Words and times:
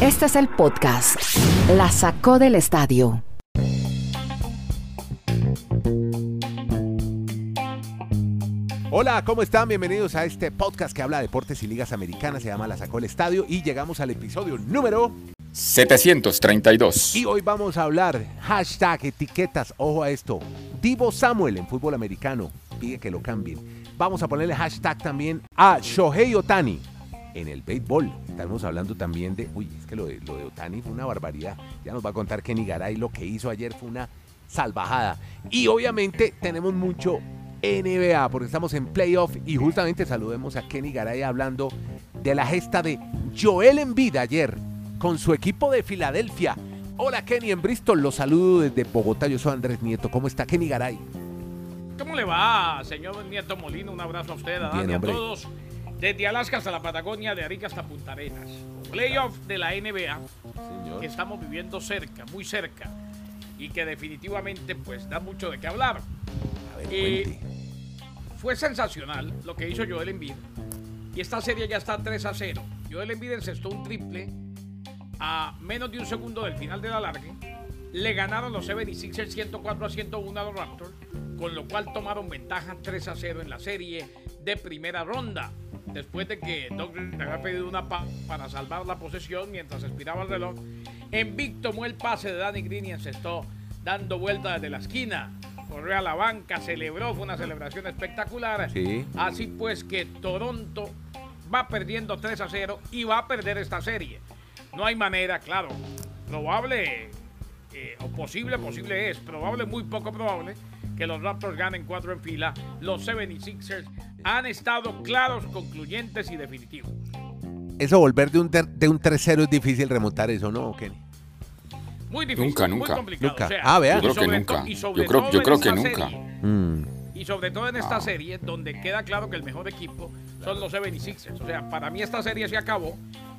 Este 0.00 0.26
es 0.26 0.36
el 0.36 0.48
podcast. 0.48 1.16
La 1.76 1.90
sacó 1.90 2.38
del 2.38 2.54
estadio. 2.54 3.22
Hola, 8.90 9.24
¿cómo 9.24 9.42
están? 9.42 9.68
Bienvenidos 9.68 10.14
a 10.14 10.24
este 10.24 10.50
podcast 10.50 10.94
que 10.94 11.02
habla 11.02 11.18
de 11.18 11.24
deportes 11.24 11.62
y 11.62 11.66
ligas 11.66 11.92
americanas. 11.92 12.42
Se 12.42 12.48
llama 12.48 12.66
La 12.66 12.76
Sacó 12.76 12.98
el 12.98 13.04
Estadio 13.04 13.46
y 13.48 13.62
llegamos 13.62 14.00
al 14.00 14.10
episodio 14.10 14.58
número 14.58 15.12
732. 15.52 17.16
Y 17.16 17.24
hoy 17.24 17.40
vamos 17.40 17.76
a 17.76 17.84
hablar 17.84 18.24
hashtag 18.40 19.06
etiquetas. 19.06 19.72
Ojo 19.76 20.02
a 20.02 20.10
esto. 20.10 20.40
Divo 20.82 21.12
Samuel 21.12 21.56
en 21.56 21.66
fútbol 21.66 21.94
americano. 21.94 22.50
Pide 22.80 22.98
que 22.98 23.10
lo 23.10 23.22
cambien. 23.22 23.84
Vamos 23.96 24.22
a 24.22 24.28
ponerle 24.28 24.54
hashtag 24.54 24.98
también 24.98 25.42
a 25.54 25.78
Shohei 25.80 26.34
Otani 26.34 26.80
en 27.34 27.48
el 27.48 27.62
béisbol. 27.62 28.12
Estamos 28.28 28.64
hablando 28.64 28.94
también 28.94 29.36
de. 29.36 29.48
Uy, 29.54 29.68
es 29.78 29.86
que 29.86 29.96
lo 29.96 30.06
de, 30.06 30.20
lo 30.20 30.36
de 30.36 30.44
Otani 30.44 30.82
fue 30.82 30.92
una 30.92 31.06
barbaridad. 31.06 31.56
Ya 31.84 31.92
nos 31.92 32.04
va 32.04 32.10
a 32.10 32.12
contar 32.12 32.42
Kenny 32.42 32.64
Garay. 32.64 32.96
Lo 32.96 33.10
que 33.10 33.24
hizo 33.24 33.50
ayer 33.50 33.74
fue 33.74 33.88
una 33.88 34.08
salvajada. 34.48 35.16
Y 35.50 35.66
obviamente 35.68 36.34
tenemos 36.40 36.74
mucho 36.74 37.20
NBA 37.62 38.28
porque 38.30 38.46
estamos 38.46 38.72
en 38.74 38.86
playoff 38.86 39.36
y 39.44 39.56
justamente 39.56 40.06
saludemos 40.06 40.56
a 40.56 40.66
Kenny 40.66 40.92
Garay 40.92 41.22
hablando 41.22 41.68
de 42.22 42.34
la 42.34 42.46
gesta 42.46 42.82
de 42.82 42.98
Joel 43.38 43.78
Embiid 43.78 44.16
ayer 44.16 44.56
con 44.98 45.18
su 45.18 45.32
equipo 45.32 45.70
de 45.70 45.82
Filadelfia. 45.82 46.56
Hola 46.96 47.24
Kenny 47.24 47.50
en 47.50 47.62
Bristol, 47.62 48.02
los 48.02 48.16
saludo 48.16 48.60
desde 48.60 48.84
Bogotá. 48.84 49.26
Yo 49.26 49.38
soy 49.38 49.52
Andrés 49.52 49.82
Nieto. 49.82 50.10
¿Cómo 50.10 50.26
está 50.26 50.46
Kenny 50.46 50.68
Garay? 50.68 50.98
¿Cómo 51.98 52.14
le 52.14 52.24
va, 52.24 52.82
señor 52.84 53.24
Nieto 53.26 53.56
Molino? 53.56 53.92
Un 53.92 54.00
abrazo 54.00 54.32
a 54.32 54.36
usted, 54.36 54.62
a 54.62 54.70
Bien, 54.70 54.90
a 54.92 55.00
todos. 55.00 55.46
Desde 56.00 56.26
Alaska 56.26 56.56
hasta 56.56 56.70
la 56.70 56.80
Patagonia, 56.80 57.34
de 57.34 57.44
Arica 57.44 57.66
hasta 57.66 57.82
Punta 57.82 58.12
Arenas. 58.12 58.48
Playoff 58.90 59.36
de 59.46 59.58
la 59.58 59.72
NBA 59.72 60.18
que 60.98 61.06
estamos 61.06 61.38
viviendo 61.40 61.80
cerca, 61.80 62.24
muy 62.32 62.44
cerca. 62.44 62.90
Y 63.58 63.68
que 63.68 63.84
definitivamente 63.84 64.74
pues 64.74 65.08
da 65.10 65.20
mucho 65.20 65.50
de 65.50 65.60
qué 65.60 65.66
hablar. 65.66 66.00
Ver, 66.76 66.88
Eh. 66.90 67.40
Fue 68.38 68.56
sensacional 68.56 69.34
lo 69.44 69.54
que 69.54 69.68
hizo 69.68 69.84
Joel 69.86 70.08
Embiid. 70.08 70.32
Y 71.14 71.20
esta 71.20 71.42
serie 71.42 71.68
ya 71.68 71.76
está 71.76 71.98
3 71.98 72.24
a 72.24 72.32
0. 72.32 72.62
Joel 72.90 73.10
Embiid 73.10 73.32
encestó 73.32 73.68
un 73.68 73.82
triple 73.82 74.30
a 75.18 75.54
menos 75.60 75.92
de 75.92 75.98
un 75.98 76.06
segundo 76.06 76.44
del 76.44 76.56
final 76.56 76.80
de 76.80 76.88
la 76.88 77.00
largue. 77.00 77.34
Le 77.92 78.14
ganaron 78.14 78.52
los 78.52 78.66
76ers 78.66 79.28
104 79.28 79.84
a 79.84 79.90
101 79.90 80.40
a 80.40 80.44
los 80.44 80.54
Raptors, 80.54 80.92
con 81.38 81.54
lo 81.54 81.68
cual 81.68 81.92
tomaron 81.92 82.30
ventaja 82.30 82.76
3 82.82 83.08
a 83.08 83.16
0 83.16 83.42
en 83.42 83.50
la 83.50 83.58
serie 83.58 84.08
de 84.42 84.56
primera 84.56 85.04
ronda. 85.04 85.52
Después 85.92 86.28
de 86.28 86.38
que 86.38 86.68
Rivers 86.70 87.20
había 87.20 87.42
pedido 87.42 87.68
una 87.68 87.88
pa 87.88 88.04
para 88.26 88.48
salvar 88.48 88.86
la 88.86 88.98
posesión 88.98 89.50
mientras 89.50 89.82
expiraba 89.82 90.22
el 90.22 90.28
reloj, 90.28 90.56
Embiid 91.10 91.60
tomó 91.60 91.84
el 91.84 91.94
pase 91.94 92.32
de 92.32 92.38
Danny 92.38 92.62
Green 92.62 92.86
y 92.86 92.92
encestó 92.92 93.44
dando 93.82 94.18
vuelta 94.18 94.54
desde 94.54 94.70
la 94.70 94.78
esquina. 94.78 95.32
Corrió 95.68 95.98
a 95.98 96.00
la 96.00 96.14
banca, 96.14 96.58
celebró, 96.60 97.14
fue 97.14 97.24
una 97.24 97.36
celebración 97.36 97.86
espectacular. 97.86 98.70
Sí. 98.70 99.06
Así 99.16 99.46
pues 99.46 99.84
que 99.84 100.04
Toronto 100.04 100.90
va 101.52 101.68
perdiendo 101.68 102.16
3 102.16 102.40
a 102.40 102.48
0 102.48 102.80
y 102.90 103.04
va 103.04 103.18
a 103.18 103.28
perder 103.28 103.58
esta 103.58 103.80
serie. 103.80 104.20
No 104.76 104.84
hay 104.84 104.96
manera, 104.96 105.38
claro. 105.38 105.68
Probable 106.28 107.10
eh, 107.72 107.96
o 108.00 108.08
posible, 108.08 108.58
posible 108.58 109.10
es. 109.10 109.18
Probable, 109.18 109.64
muy 109.64 109.84
poco 109.84 110.12
probable 110.12 110.54
que 111.00 111.06
los 111.06 111.22
Raptors 111.22 111.56
ganen 111.56 111.84
4 111.86 112.12
en 112.12 112.20
fila. 112.20 112.54
Los 112.80 113.08
76ers 113.08 113.86
han 114.24 114.46
estado 114.46 115.02
claros, 115.02 115.44
concluyentes 115.46 116.30
y 116.30 116.36
definitivos. 116.36 116.90
Eso 117.78 117.98
volver 117.98 118.30
de 118.30 118.40
un, 118.40 118.50
de 118.50 118.88
un 118.88 119.00
3-0 119.00 119.42
es 119.44 119.50
difícil 119.50 119.88
remontar 119.88 120.30
eso, 120.30 120.50
¿no, 120.52 120.76
Kenny? 120.76 120.96
Muy 122.10 122.26
difícil, 122.26 122.48
Nunca, 122.48 122.68
muy 122.68 122.78
nunca. 122.78 122.96
complicado. 122.96 123.28
Nunca. 123.30 123.44
O 123.44 123.48
sea, 123.48 123.60
Ah, 123.62 123.78
vea. 123.78 123.98
y 123.98 124.02
Yo 124.02 124.12
creo 124.14 124.14
que 124.28 124.38
nunca. 124.38 124.64
Yo 124.66 124.92
creo- 125.06 125.30
yo 125.30 125.42
que 125.42 125.52
esta 125.54 125.74
nunca. 125.74 126.08
serie, 126.08 126.18
Mm. 126.42 126.84
Y 127.14 127.24
sobre 127.26 127.50
todo 127.50 127.68
en 127.68 127.76
esta 127.76 128.00
serie, 128.00 128.38
donde 128.38 128.80
queda 128.80 129.02
claro 129.02 129.28
que 129.28 129.36
el 129.36 129.42
mejor 129.42 129.68
equipo 129.68 130.10
son 130.42 130.58
los 130.58 130.72
76ers. 130.72 131.38
O 131.40 131.46
sea, 131.46 131.68
para 131.68 131.90
mí 131.90 132.00
esta 132.02 132.22
serie 132.22 132.48
se 132.48 132.56
acabó. 132.56 132.96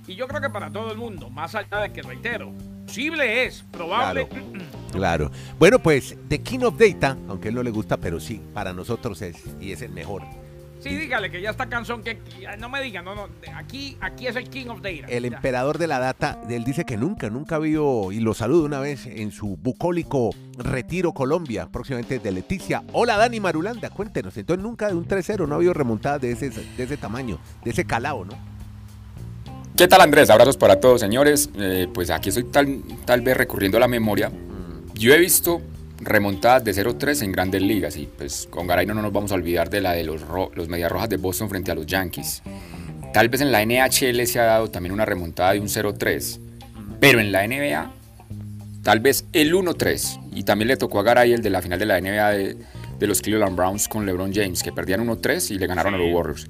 Y 0.08 0.16
yo 0.16 0.28
creo 0.28 0.40
que 0.40 0.50
para 0.50 0.72
todo 0.72 0.92
el 0.92 0.98
mundo, 0.98 1.30
más 1.30 1.54
allá 1.56 1.80
de 1.80 1.92
que 1.92 2.02
reitero, 2.04 2.52
posible 2.86 3.46
es, 3.46 3.64
probable. 3.72 4.28
Claro. 4.92 5.32
Bueno, 5.58 5.80
pues 5.80 6.16
The 6.28 6.42
King 6.42 6.60
of 6.60 6.78
Data, 6.78 7.18
aunque 7.28 7.48
a 7.48 7.50
él 7.50 7.56
no 7.56 7.64
le 7.64 7.72
gusta, 7.72 7.98
pero 7.98 8.20
sí, 8.20 8.42
para 8.54 8.72
nosotros 8.74 9.22
es 9.22 9.44
y 9.60 9.72
es 9.72 9.82
el 9.82 9.92
mejor. 9.92 10.24
Sí, 10.82 10.90
dígale 10.96 11.30
que 11.30 11.40
ya 11.42 11.52
está 11.52 11.68
canción 11.68 12.02
que 12.02 12.18
no 12.58 12.68
me 12.68 12.82
diga, 12.82 13.04
no, 13.04 13.14
no, 13.14 13.28
aquí, 13.56 13.98
aquí 14.02 14.26
es 14.26 14.36
el 14.36 14.50
King 14.50 14.66
of 14.70 14.82
Data. 14.82 15.06
El 15.10 15.30
Ya. 15.30 15.36
emperador 15.36 15.78
de 15.78 15.86
la 15.86 16.00
data, 16.00 16.42
él 16.50 16.64
dice 16.64 16.86
que 16.86 16.98
nunca, 16.98 17.30
nunca 17.30 17.60
vio, 17.60 18.12
y 18.12 18.20
lo 18.20 18.34
saludo 18.34 18.66
una 18.66 18.80
vez 18.80 19.06
en 19.06 19.32
su 19.32 19.58
bucólico 19.58 20.32
Retiro 20.58 21.14
Colombia, 21.14 21.68
próximamente 21.72 22.18
de 22.18 22.32
Leticia. 22.32 22.84
Hola 22.94 23.16
Dani 23.18 23.40
Marulanda, 23.40 23.92
cuéntenos, 23.92 24.36
entonces 24.38 24.64
nunca 24.64 24.88
de 24.88 24.96
un 24.96 25.08
3-0 25.08 25.48
no 25.48 25.54
ha 25.54 25.58
habido 25.58 25.74
remontada 25.76 26.18
de 26.18 26.32
ese, 26.32 26.50
de 26.50 26.84
ese 26.84 26.98
tamaño, 26.98 27.38
de 27.64 27.70
ese 27.70 27.86
calao, 27.86 28.26
¿no? 28.26 28.34
¿Qué 29.78 29.88
tal 29.88 30.02
Andrés? 30.02 30.30
Abrazos 30.32 30.58
para 30.58 30.80
todos, 30.80 31.00
señores. 31.00 31.50
Eh, 31.58 31.88
pues 31.94 32.10
aquí 32.10 32.30
estoy 32.30 32.44
tal, 32.46 32.84
tal 33.06 33.22
vez 33.22 33.38
recurriendo 33.38 33.78
a 33.78 33.82
la 33.82 33.88
memoria. 33.88 34.32
Yo 34.96 35.14
he 35.14 35.18
visto 35.20 35.62
remontadas 36.02 36.64
de 36.64 36.74
0-3 36.74 37.24
en 37.24 37.32
grandes 37.32 37.62
ligas 37.62 37.96
y 37.98 38.08
pues 38.18 38.48
con 38.50 38.68
Garay 38.68 38.86
no 38.86 38.94
nos 38.94 39.14
vamos 39.14 39.32
a 39.32 39.36
olvidar 39.36 39.70
de 39.70 39.82
la 39.82 39.94
de 39.94 40.04
los, 40.04 40.22
los 40.56 40.68
Medias 40.68 40.92
Rojas 40.92 41.10
de 41.10 41.18
Boston 41.18 41.50
frente 41.50 41.72
a 41.72 41.76
los 41.76 41.86
Yankees. 41.86 42.42
Tal 43.14 43.30
vez 43.30 43.42
en 43.42 43.52
la 43.52 43.66
NHL 43.66 44.26
se 44.26 44.40
ha 44.40 44.46
dado 44.46 44.70
también 44.70 44.94
una 44.94 45.06
remontada 45.06 45.54
de 45.54 45.60
un 45.60 45.68
0-3, 45.68 46.40
pero 47.00 47.20
en 47.20 47.32
la 47.32 47.48
NBA 47.48 47.92
tal 48.84 49.00
vez 49.00 49.26
el 49.34 49.54
1-3 49.54 50.32
y 50.34 50.44
también 50.44 50.68
le 50.68 50.78
tocó 50.78 51.00
a 51.00 51.04
Garay 51.04 51.34
el 51.34 51.42
de 51.42 51.50
la 51.50 51.62
final 51.62 51.78
de 51.78 51.86
la 51.86 52.02
NBA 52.02 52.32
de, 52.32 52.58
de 53.00 53.08
los 53.08 53.22
Cleveland 53.22 53.56
Browns 53.56 53.88
con 53.88 54.06
LeBron 54.06 54.34
James 54.34 54.64
que 54.64 54.72
perdían 54.72 55.06
1-3 55.06 55.52
y 55.52 55.60
le 55.60 55.68
ganaron 55.68 55.94
a 55.94 55.98
los 55.98 56.12
Warriors. 56.14 56.48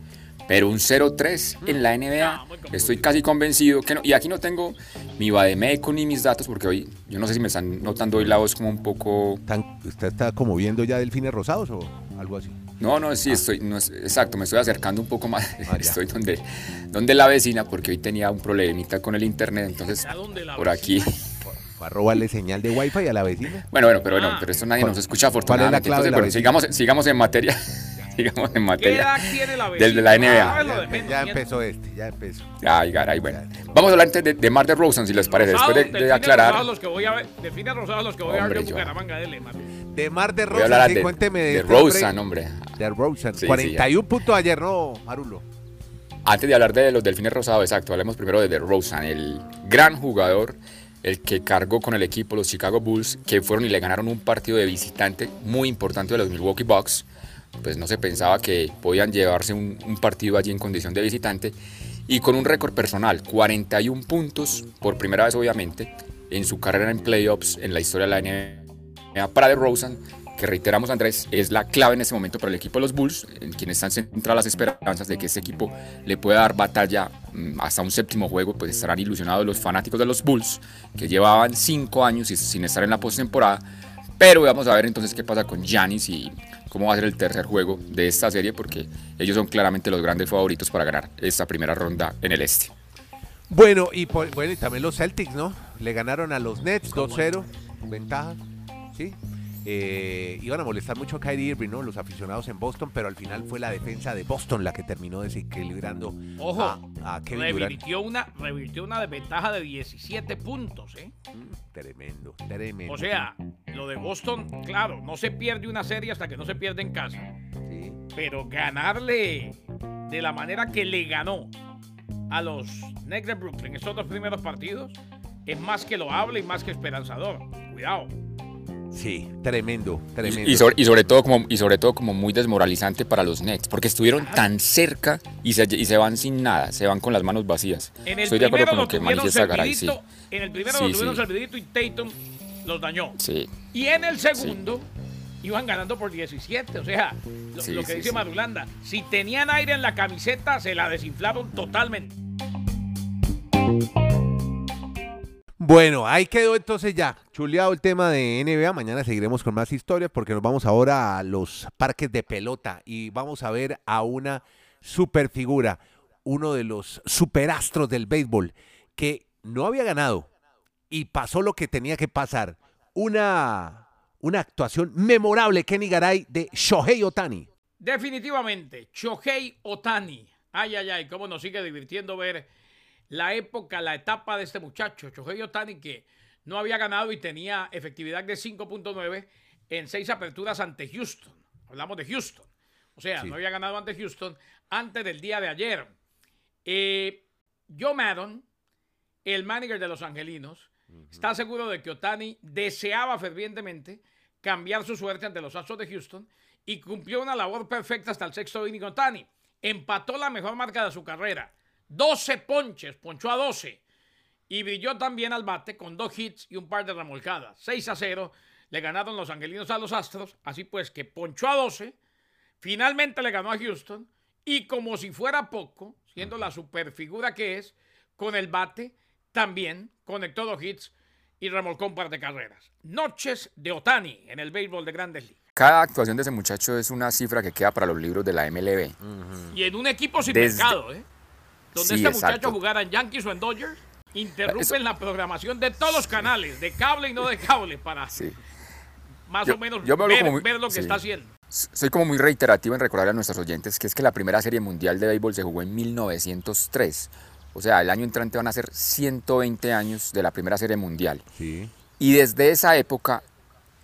Pero 0.48 0.68
un 0.70 0.78
0-3 0.80 1.58
en 1.68 1.82
la 1.84 1.98
NBA, 1.98 2.26
Ah, 2.26 2.46
estoy 2.74 2.98
casi 2.98 3.22
convencido 3.22 3.82
que 3.82 3.96
no. 3.96 4.02
Y 4.04 4.14
aquí 4.14 4.28
no 4.28 4.40
tengo 4.40 4.74
mi 5.18 5.30
Bademeco 5.32 5.94
ni 5.94 6.06
mis 6.06 6.24
datos 6.24 6.48
porque 6.48 6.68
hoy, 6.68 6.90
yo 7.10 7.20
no 7.20 7.28
sé 7.28 7.34
si 7.34 7.40
me 7.40 7.48
están 7.48 7.82
notando 7.82 8.18
hoy 8.18 8.26
la 8.26 8.38
voz 8.38 8.54
como 8.56 8.70
un 8.70 8.84
poco... 8.84 9.40
Tan- 9.46 9.80
¿Usted 9.86 10.08
está 10.08 10.32
como 10.34 10.56
viendo 10.56 10.84
ya 10.84 10.98
delfines 10.98 11.32
rosados 11.34 11.70
o 11.70 11.80
algo 12.20 12.38
así? 12.38 12.50
No, 12.80 13.00
no, 13.00 13.16
sí, 13.16 13.32
estoy, 13.32 13.60
no, 13.60 13.78
es- 13.78 13.90
exacto, 13.92 14.38
me 14.38 14.44
estoy 14.44 14.60
acercando 14.60 15.02
un 15.02 15.08
poco 15.08 15.28
más. 15.28 15.48
Ah, 15.70 15.78
estoy 15.80 16.06
donde, 16.06 16.40
donde 16.90 17.14
la 17.14 17.28
vecina 17.28 17.64
porque 17.64 17.92
hoy 17.92 17.98
tenía 18.00 18.30
un 18.32 18.40
problemita 18.40 19.02
con 19.02 19.16
el 19.16 19.24
internet, 19.24 19.66
entonces 19.70 20.06
¿A 20.06 20.14
dónde 20.16 20.44
la 20.46 20.56
por 20.58 20.68
aquí... 20.70 21.02
A 21.80 21.90
robarle 21.90 22.28
señal 22.28 22.62
de 22.62 22.70
wifi 22.70 23.08
a 23.08 23.14
la 23.14 23.24
vecina. 23.24 23.66
Bueno, 23.72 23.88
bueno, 23.88 24.02
pero 24.04 24.18
bueno, 24.18 24.30
Ah. 24.34 24.38
pero 24.40 24.52
esto 24.52 24.68
nadie 24.68 24.82
¿Cuál- 24.84 24.92
nos 24.92 25.00
escucha 25.00 25.32
cuál 25.32 25.42
es 25.42 25.46
la 25.72 25.78
afortunadamente. 25.80 25.88
clave 25.90 26.08
Entonces, 26.10 26.22
bueno, 26.22 26.32
sigamos, 26.62 26.76
sigamos 26.76 27.08
en 27.08 27.18
materia. 27.18 27.58
Sigamos 28.30 28.50
en 28.50 28.54
¿Qué 28.54 28.60
materia. 28.60 29.02
edad 29.02 29.18
tiene 29.32 29.58
la 29.58 29.70
vecina? 29.70 29.86
Del 29.88 29.96
de 29.96 30.02
la 30.02 30.18
NBA. 30.18 30.58
Ah, 30.60 30.64
lo 30.64 30.84
Ya, 31.10 31.24
de 31.26 31.30
empezó 31.32 31.62
este, 31.62 31.96
ya 31.96 32.08
empezó. 32.08 32.44
Ay, 32.66 32.92
garay, 32.92 33.20
bueno. 33.20 33.40
Vamos 33.74 33.90
a 33.90 33.92
hablar 33.94 34.08
antes 34.08 34.24
de, 34.24 34.34
de 34.34 34.50
Mar 34.50 34.66
de 34.68 34.76
Rosen, 34.76 35.06
si 35.08 35.14
les 35.14 35.28
parece, 35.28 35.52
después 35.52 35.76
de, 35.76 35.84
Rosados, 35.84 36.02
de 36.02 36.14
aclarar. 36.14 36.48
rosados 36.52 36.68
los 36.68 36.80
que 36.80 36.88
voy 36.88 37.06
a 37.06 37.12
ver, 37.14 37.26
delfines 37.42 37.76
rosados 37.76 38.04
los 38.04 38.16
que 38.16 38.24
voy 38.24 38.38
a 38.38 38.48
ver 38.48 38.60
yo- 38.66 38.76
Bucaramanga, 38.76 39.18
dele, 39.18 39.40
mano. 39.40 39.60
De 39.96 40.10
Mar 40.10 40.34
de 40.34 40.44
a 40.44 40.46
Rosa, 40.46 40.88
sí, 40.88 40.94
de, 40.96 41.02
cuénteme 41.02 41.40
de 41.40 41.58
este 41.60 41.74
hombre. 41.74 41.82
Rosen, 41.94 42.20
hombre. 42.20 42.48
De 42.78 42.90
Rosen. 42.90 43.34
Sí, 43.34 43.40
sí, 43.42 43.46
41 43.48 44.04
puntos 44.08 44.36
ayer, 44.36 44.60
¿no, 44.62 44.94
Marulo? 45.06 45.42
Antes 46.24 46.48
de 46.48 46.54
hablar 46.54 46.72
de 46.72 46.92
los 46.92 47.04
delfines 47.04 47.34
rosados, 47.34 47.64
exacto, 47.64 47.94
hablemos 47.94 48.16
primero 48.16 48.40
de 48.40 48.48
DeRozan, 48.48 49.04
el 49.06 49.42
gran 49.68 49.96
jugador, 49.96 50.56
el 51.02 51.20
que 51.20 51.44
cargó 51.44 51.80
con 51.82 51.96
el 51.96 52.04
equipo 52.04 52.36
los 52.36 52.48
Chicago 52.48 52.80
Bulls, 52.80 53.18
que 53.26 53.42
fueron 53.42 53.66
y 53.66 53.70
le 53.70 53.80
ganaron 53.80 54.08
un 54.08 54.20
partido 54.20 54.58
de 54.58 54.68
visitante 54.68 55.28
muy 55.46 55.68
importante 55.68 56.14
de 56.14 56.20
los 56.20 56.30
Milwaukee 56.30 56.64
Bucks. 56.64 57.06
Pues 57.64 57.78
no 57.78 57.88
se 57.88 57.98
pensaba 57.98 58.40
que 58.40 58.72
podían 58.82 59.12
llevarse 59.12 59.54
un, 59.54 59.78
partido 60.02 60.38
allí 60.38 60.52
en 60.52 60.60
condición 60.60 60.94
de 60.94 61.02
visitante. 61.02 61.54
Y 62.08 62.20
con 62.20 62.36
un 62.36 62.46
récord 62.46 62.74
personal, 62.74 63.24
41 63.24 64.04
puntos, 64.04 64.66
por 64.80 64.98
primera 64.98 65.26
vez 65.26 65.36
obviamente, 65.36 65.96
en 66.30 66.46
su 66.46 66.60
carrera 66.60 66.92
en 66.92 67.00
playoffs 67.00 67.58
en 67.62 67.74
la 67.74 67.80
historia 67.80 68.08
de 68.08 68.22
la 68.22 68.22
NBA 68.22 69.28
para 69.34 69.48
DeRozan, 69.48 69.98
que 70.42 70.48
reiteramos 70.48 70.90
Andrés, 70.90 71.28
es 71.30 71.52
la 71.52 71.66
clave 71.66 71.94
en 71.94 72.02
este 72.02 72.16
momento 72.16 72.40
para 72.40 72.50
el 72.50 72.56
equipo 72.56 72.80
de 72.80 72.82
los 72.82 72.94
Bulls, 72.94 73.28
en 73.42 73.54
quienes 73.54 73.78
están 73.78 73.92
centradas 73.92 74.38
las 74.38 74.46
esperanzas 74.48 75.08
de 75.08 75.16
que 75.20 75.28
este 75.28 75.40
equipo 75.40 75.72
le 76.04 76.18
pueda 76.18 76.40
dar 76.40 76.56
batalla 76.56 77.12
mm, 77.32 77.62
hasta 77.62 77.84
un 77.84 77.92
séptimo 77.92 78.28
juego, 78.28 78.58
pues 78.58 78.72
estarán 78.72 78.98
ilusionados 78.98 79.46
los 79.46 79.60
fanáticos 79.60 80.00
de 80.00 80.06
los 80.08 80.24
Bulls, 80.24 80.60
que 80.98 81.08
llevaban 81.08 81.56
cinco 81.56 82.04
años 82.04 82.30
sin 82.30 82.66
estar 82.66 82.84
en 82.84 82.90
la 82.90 83.00
postemporada, 83.00 83.60
pero 84.18 84.42
vamos 84.42 84.66
a 84.68 84.74
ver 84.74 84.88
entonces 84.88 85.14
qué 85.14 85.24
pasa 85.24 85.44
con 85.44 85.64
Giannis 85.64 86.10
y 86.10 86.32
cómo 86.72 86.86
va 86.88 86.94
a 86.94 86.96
ser 86.96 87.04
el 87.04 87.18
tercer 87.18 87.46
juego 87.46 87.78
de 87.90 88.08
esta 88.08 88.32
serie, 88.32 88.54
porque 88.54 88.88
ellos 89.20 89.36
son 89.36 89.46
claramente 89.46 89.92
los 89.92 90.02
grandes 90.02 90.30
favoritos 90.30 90.70
para 90.72 90.86
ganar 90.86 91.10
esta 91.18 91.46
primera 91.46 91.76
ronda 91.76 92.16
en 92.22 92.32
el 92.32 92.42
este. 92.42 92.68
Bueno, 93.50 93.90
y 93.92 94.06
por- 94.06 94.32
bueno, 94.32 94.54
y 94.54 94.56
también 94.56 94.82
los 94.82 94.96
Celtics, 94.96 95.36
¿no? 95.36 95.54
Le 95.82 95.92
ganaron 95.92 96.32
a 96.32 96.40
los 96.40 96.64
Nets 96.64 96.92
2-0, 96.94 97.44
ventaja, 97.90 98.36
¿sí? 98.96 99.14
Eh, 99.66 100.40
iban 100.42 100.60
a 100.60 100.64
molestar 100.64 100.98
mucho 100.98 101.18
a 101.18 101.20
Kyrie 101.20 101.50
Irving, 101.52 101.70
¿no? 101.70 101.82
Los 101.84 101.98
aficionados 101.98 102.48
en 102.48 102.58
Boston, 102.60 102.90
pero 102.94 103.08
al 103.08 103.16
final 103.16 103.44
fue 103.44 103.60
la 103.60 103.70
defensa 103.70 104.16
de 104.16 104.24
Boston 104.24 104.64
la 104.64 104.74
que 104.74 104.84
terminó 104.84 105.22
desequilibrando 105.22 106.14
Ojo, 106.40 106.64
a, 106.64 106.80
a 107.04 107.22
Kevin 107.24 107.52
Durant. 107.52 107.60
revirtió 107.60 108.02
una, 108.02 108.28
revirtió 108.40 108.84
una 108.84 109.00
desventaja 109.00 109.52
de 109.52 109.62
17 109.62 110.38
puntos, 110.38 110.96
¿eh? 110.96 111.12
Mm, 111.34 111.72
Tremendo, 111.72 112.36
tremendo. 112.48 112.94
O 112.94 112.98
sea, 112.98 113.36
lo 113.76 113.88
de 113.88 113.96
Boston, 113.96 114.48
claro, 114.66 115.02
no 115.02 115.16
se 115.16 115.32
pierde 115.32 115.68
una 115.68 115.84
serie 115.84 116.12
hasta 116.12 116.28
que 116.28 116.38
no 116.38 116.46
se 116.46 116.56
pierde 116.56 116.82
en 116.82 116.92
casa. 116.92 117.20
Sí. 117.70 117.92
Pero 118.16 118.48
ganarle 118.50 119.52
de 120.10 120.22
la 120.22 120.34
manera 120.34 120.68
que 120.72 120.84
le 120.86 121.06
ganó 121.06 121.50
a 122.30 122.42
los 122.42 122.68
Knicks 123.06 123.28
de 123.28 123.34
Brooklyn 123.36 123.76
estos 123.76 123.96
dos 123.96 124.08
primeros 124.08 124.42
partidos 124.42 124.92
es 125.46 125.60
más 125.60 125.86
que 125.86 125.98
loable 125.98 126.40
y 126.40 126.44
más 126.44 126.64
que 126.64 126.72
esperanzador. 126.72 127.40
Cuidado. 127.74 128.08
Sí, 128.94 129.30
tremendo, 129.44 130.02
tremendo. 130.16 130.50
Y, 130.50 130.54
y 130.54 130.58
sobre, 130.58 130.76
y 130.78 130.86
sobre 130.86 131.04
todo 131.04 131.24
como, 131.24 131.46
y 131.48 131.58
sobre 131.58 131.78
todo 131.78 131.94
como 131.94 132.14
muy 132.14 132.34
desmoralizante 132.34 133.06
para 133.06 133.24
los 133.24 133.42
Nets, 133.42 133.68
porque 133.68 133.88
estuvieron 133.88 134.26
tan 134.36 134.60
cerca 134.60 135.20
y 135.44 135.54
se, 135.54 135.66
y 135.72 135.86
se 135.86 135.98
van 135.98 136.18
sin 136.18 136.44
nada, 136.44 136.72
se 136.72 136.86
van 136.88 137.00
con 137.00 137.14
las 137.14 137.24
manos 137.24 137.48
vacías. 137.48 137.94
En 138.06 138.20
el 138.20 138.26
Estoy 138.26 138.40
de 138.40 138.48
acuerdo 138.48 138.68
con 138.68 138.78
lo 138.78 138.88
que 138.88 139.00
manifiesta 139.00 139.46
Garay, 139.46 139.74
sí. 139.74 139.90
en 140.30 140.44
el 140.44 140.52
primero 140.52 140.78
Sí, 140.78 140.84
lo 140.84 140.92
tuvieron 140.92 141.16
sí. 141.16 141.22
servidito 141.22 141.58
y 141.58 141.62
Tatum 141.62 142.10
los 142.66 142.82
dañó. 142.82 143.14
Sí, 143.18 143.48
Y 143.74 143.86
en 143.88 144.04
el 144.04 144.20
segundo 144.20 144.82
iban 145.42 145.66
ganando 145.66 145.98
por 145.98 146.12
17. 146.12 146.80
O 146.80 146.86
sea, 146.86 147.16
lo, 147.56 147.62
Sí, 147.62 147.72
lo 147.72 147.82
que 147.82 147.88
sí, 147.94 147.98
dice 147.98 148.10
sí. 148.10 148.14
Marulanda, 148.16 148.68
si 148.84 149.02
tenían 149.04 149.50
aire 149.50 149.74
en 149.74 149.82
la 149.82 149.96
camiseta, 149.96 150.60
se 150.60 150.76
la 150.76 150.90
desinflaron 150.90 151.50
totalmente. 151.52 152.14
Bueno, 155.72 156.06
ahí 156.06 156.26
quedó 156.26 156.58
entonces 156.58 156.94
ya, 156.94 157.18
chuleado 157.32 157.72
el 157.72 157.80
tema 157.80 158.10
de 158.10 158.44
NBA. 158.44 158.74
Mañana 158.74 159.06
seguiremos 159.06 159.42
con 159.42 159.54
más 159.54 159.72
historias 159.72 160.12
porque 160.12 160.34
nos 160.34 160.42
vamos 160.42 160.66
ahora 160.66 161.18
a 161.18 161.24
los 161.24 161.66
parques 161.78 162.12
de 162.12 162.24
pelota 162.24 162.82
y 162.84 163.10
vamos 163.12 163.42
a 163.42 163.52
ver 163.52 163.80
a 163.86 164.02
una 164.02 164.44
super 164.82 165.30
figura, 165.30 165.80
uno 166.26 166.52
de 166.52 166.66
los 166.66 167.02
superastros 167.06 167.88
del 167.88 168.06
béisbol 168.06 168.54
que 168.96 169.28
no 169.44 169.66
había 169.66 169.86
ganado 169.86 170.30
y 170.90 171.06
pasó 171.06 171.42
lo 171.42 171.54
que 171.54 171.70
tenía 171.70 171.96
que 171.96 172.10
pasar. 172.10 172.58
Una, 172.94 173.88
una 174.20 174.42
actuación 174.42 174.92
memorable, 174.94 175.64
Kenny 175.64 175.88
Garay, 175.88 176.26
de 176.28 176.50
Shohei 176.52 177.02
Otani. 177.02 177.48
Definitivamente, 177.80 178.90
Shohei 178.92 179.58
Otani. 179.62 180.28
Ay, 180.52 180.76
ay, 180.76 180.90
ay, 180.90 181.08
cómo 181.08 181.30
nos 181.30 181.42
sigue 181.42 181.64
divirtiendo 181.64 182.18
ver 182.18 182.50
la 183.12 183.34
época, 183.36 183.82
la 183.82 183.94
etapa 183.96 184.38
de 184.38 184.46
este 184.46 184.60
muchacho, 184.60 185.10
Shohei 185.10 185.42
Otani, 185.42 185.80
que 185.82 186.06
no 186.46 186.58
había 186.58 186.78
ganado 186.78 187.12
y 187.12 187.18
tenía 187.18 187.68
efectividad 187.72 188.24
de 188.24 188.34
5.9 188.36 189.28
en 189.70 189.88
seis 189.88 190.10
aperturas 190.10 190.60
ante 190.62 190.88
Houston. 190.88 191.34
Hablamos 191.68 191.98
de 191.98 192.06
Houston. 192.06 192.46
O 192.96 193.02
sea, 193.02 193.22
Sí. 193.22 193.28
no 193.28 193.36
había 193.36 193.50
ganado 193.50 193.78
ante 193.78 193.96
Houston 193.96 194.38
antes 194.70 195.04
del 195.04 195.20
día 195.20 195.42
de 195.42 195.50
ayer. 195.50 195.88
Eh, 196.64 197.28
Joe 197.78 197.94
Maddon, 197.94 198.46
el 199.26 199.44
manager 199.44 199.78
de 199.80 199.88
los 199.90 200.02
Angelinos, 200.02 200.72
está 201.12 201.36
seguro 201.36 201.68
de 201.68 201.82
que 201.82 201.92
Otani 201.92 202.38
deseaba 202.42 203.18
fervientemente 203.20 204.02
cambiar 204.42 204.84
su 204.86 204.96
suerte 204.96 205.26
ante 205.26 205.42
los 205.42 205.56
Astros 205.56 205.78
de 205.80 205.88
Houston 205.88 206.28
y 206.66 206.80
cumplió 206.80 207.22
una 207.22 207.36
labor 207.36 207.68
perfecta 207.68 208.12
hasta 208.12 208.26
el 208.26 208.34
sexto 208.34 208.66
inning 208.68 208.84
Otani. 208.84 209.26
Empató 209.62 210.18
la 210.18 210.30
mejor 210.30 210.56
marca 210.56 210.86
de 210.86 210.92
su 210.92 211.04
carrera. 211.04 211.54
12 211.96 212.38
ponches, 212.40 212.96
ponchó 212.96 213.30
a 213.30 213.36
12. 213.36 213.82
Y 214.48 214.64
brilló 214.64 214.98
también 214.98 215.32
al 215.34 215.44
bate 215.44 215.78
con 215.78 215.96
dos 215.96 216.18
hits 216.18 216.48
y 216.50 216.56
un 216.58 216.68
par 216.68 216.86
de 216.86 216.94
remolcadas. 216.94 217.58
6 217.62 217.88
a 217.90 217.96
0 217.96 218.32
le 218.70 218.82
ganaron 218.82 219.16
los 219.16 219.30
angelinos 219.30 219.70
a 219.72 219.78
los 219.78 219.92
Astros. 219.94 220.36
Así 220.44 220.64
pues 220.64 220.92
que 220.92 221.06
ponchó 221.06 221.48
a 221.48 221.56
12. 221.56 221.94
Finalmente 222.60 223.22
le 223.22 223.32
ganó 223.32 223.52
a 223.52 223.58
Houston. 223.58 224.08
Y 224.44 224.68
como 224.68 224.98
si 224.98 225.12
fuera 225.12 225.50
poco, 225.50 225.96
siendo 226.14 226.38
la 226.38 226.52
superfigura 226.52 227.34
que 227.34 227.58
es, 227.58 227.76
con 228.16 228.36
el 228.36 228.48
bate 228.48 228.96
también 229.32 229.92
conectó 230.04 230.46
dos 230.46 230.62
hits 230.62 230.92
y 231.40 231.50
remolcó 231.50 231.86
un 231.88 231.96
par 231.96 232.10
de 232.10 232.20
carreras. 232.20 232.72
Noches 232.84 233.52
de 233.56 233.72
Otani 233.72 234.26
en 234.28 234.40
el 234.40 234.52
béisbol 234.52 234.84
de 234.86 234.92
grandes 234.92 235.24
ligas. 235.30 235.42
cada 235.54 235.82
actuación 235.82 236.18
de 236.18 236.22
ese 236.22 236.32
muchacho 236.32 236.78
es 236.78 236.90
una 236.92 237.12
cifra 237.12 237.42
que 237.42 237.52
queda 237.52 237.72
para 237.72 237.86
los 237.86 237.98
libros 237.98 238.26
de 238.26 238.34
la 238.34 238.50
MLB. 238.50 238.92
Y 239.56 239.64
en 239.64 239.76
un 239.76 239.88
equipo 239.88 240.22
sin 240.24 240.34
Desde- 240.34 240.58
mercado, 240.64 240.94
¿eh? 240.94 241.04
Donde 241.74 241.98
Sí, 241.98 242.06
este 242.06 242.10
muchacho 242.10 242.52
jugara 242.52 242.82
en 242.82 242.90
Yankees 242.90 243.26
o 243.26 243.32
en 243.32 243.40
Dodgers, 243.40 243.78
interrumpen 244.14 244.62
Eso- 244.62 244.78
la 244.80 244.98
programación 244.98 245.60
de 245.60 245.72
todos 245.72 245.94
los 245.94 246.08
canales, 246.08 246.60
de 246.60 246.72
cable 246.74 247.10
y 247.10 247.14
no 247.14 247.28
de 247.28 247.38
cable, 247.38 247.78
para 247.78 248.10
Sí. 248.10 248.32
más 249.30 249.48
Yo- 249.48 249.56
o 249.56 249.58
menos 249.58 249.80
yo 249.86 249.96
me 249.96 250.04
hablo 250.04 250.16
ver, 250.16 250.20
como 250.20 250.32
muy- 250.34 250.42
ver 250.42 250.60
lo 250.60 250.68
que 250.68 250.74
sí. 250.76 250.80
está 250.82 250.96
haciendo. 250.96 251.26
Soy 251.50 251.90
como 251.90 252.06
muy 252.06 252.18
reiterativo 252.18 252.76
en 252.76 252.82
recordarle 252.82 253.12
a 253.12 253.14
nuestros 253.14 253.38
oyentes 253.38 253.78
que 253.80 253.88
es 253.88 253.96
que 253.96 254.04
la 254.04 254.12
primera 254.12 254.42
serie 254.42 254.60
mundial 254.60 255.00
de 255.00 255.08
béisbol 255.08 255.34
se 255.34 255.44
jugó 255.44 255.62
en 255.62 255.74
1903. 255.76 257.10
O 257.54 257.62
sea, 257.62 257.82
el 257.82 257.90
año 257.90 258.04
entrante 258.06 258.38
van 258.38 258.48
a 258.48 258.54
ser 258.54 258.70
120 258.72 259.74
años 259.74 260.12
de 260.14 260.24
la 260.24 260.32
primera 260.32 260.58
serie 260.58 260.78
mundial. 260.78 261.22
Sí. 261.38 261.70
Y 262.00 262.14
desde 262.14 262.52
esa 262.52 262.78
época, 262.78 263.22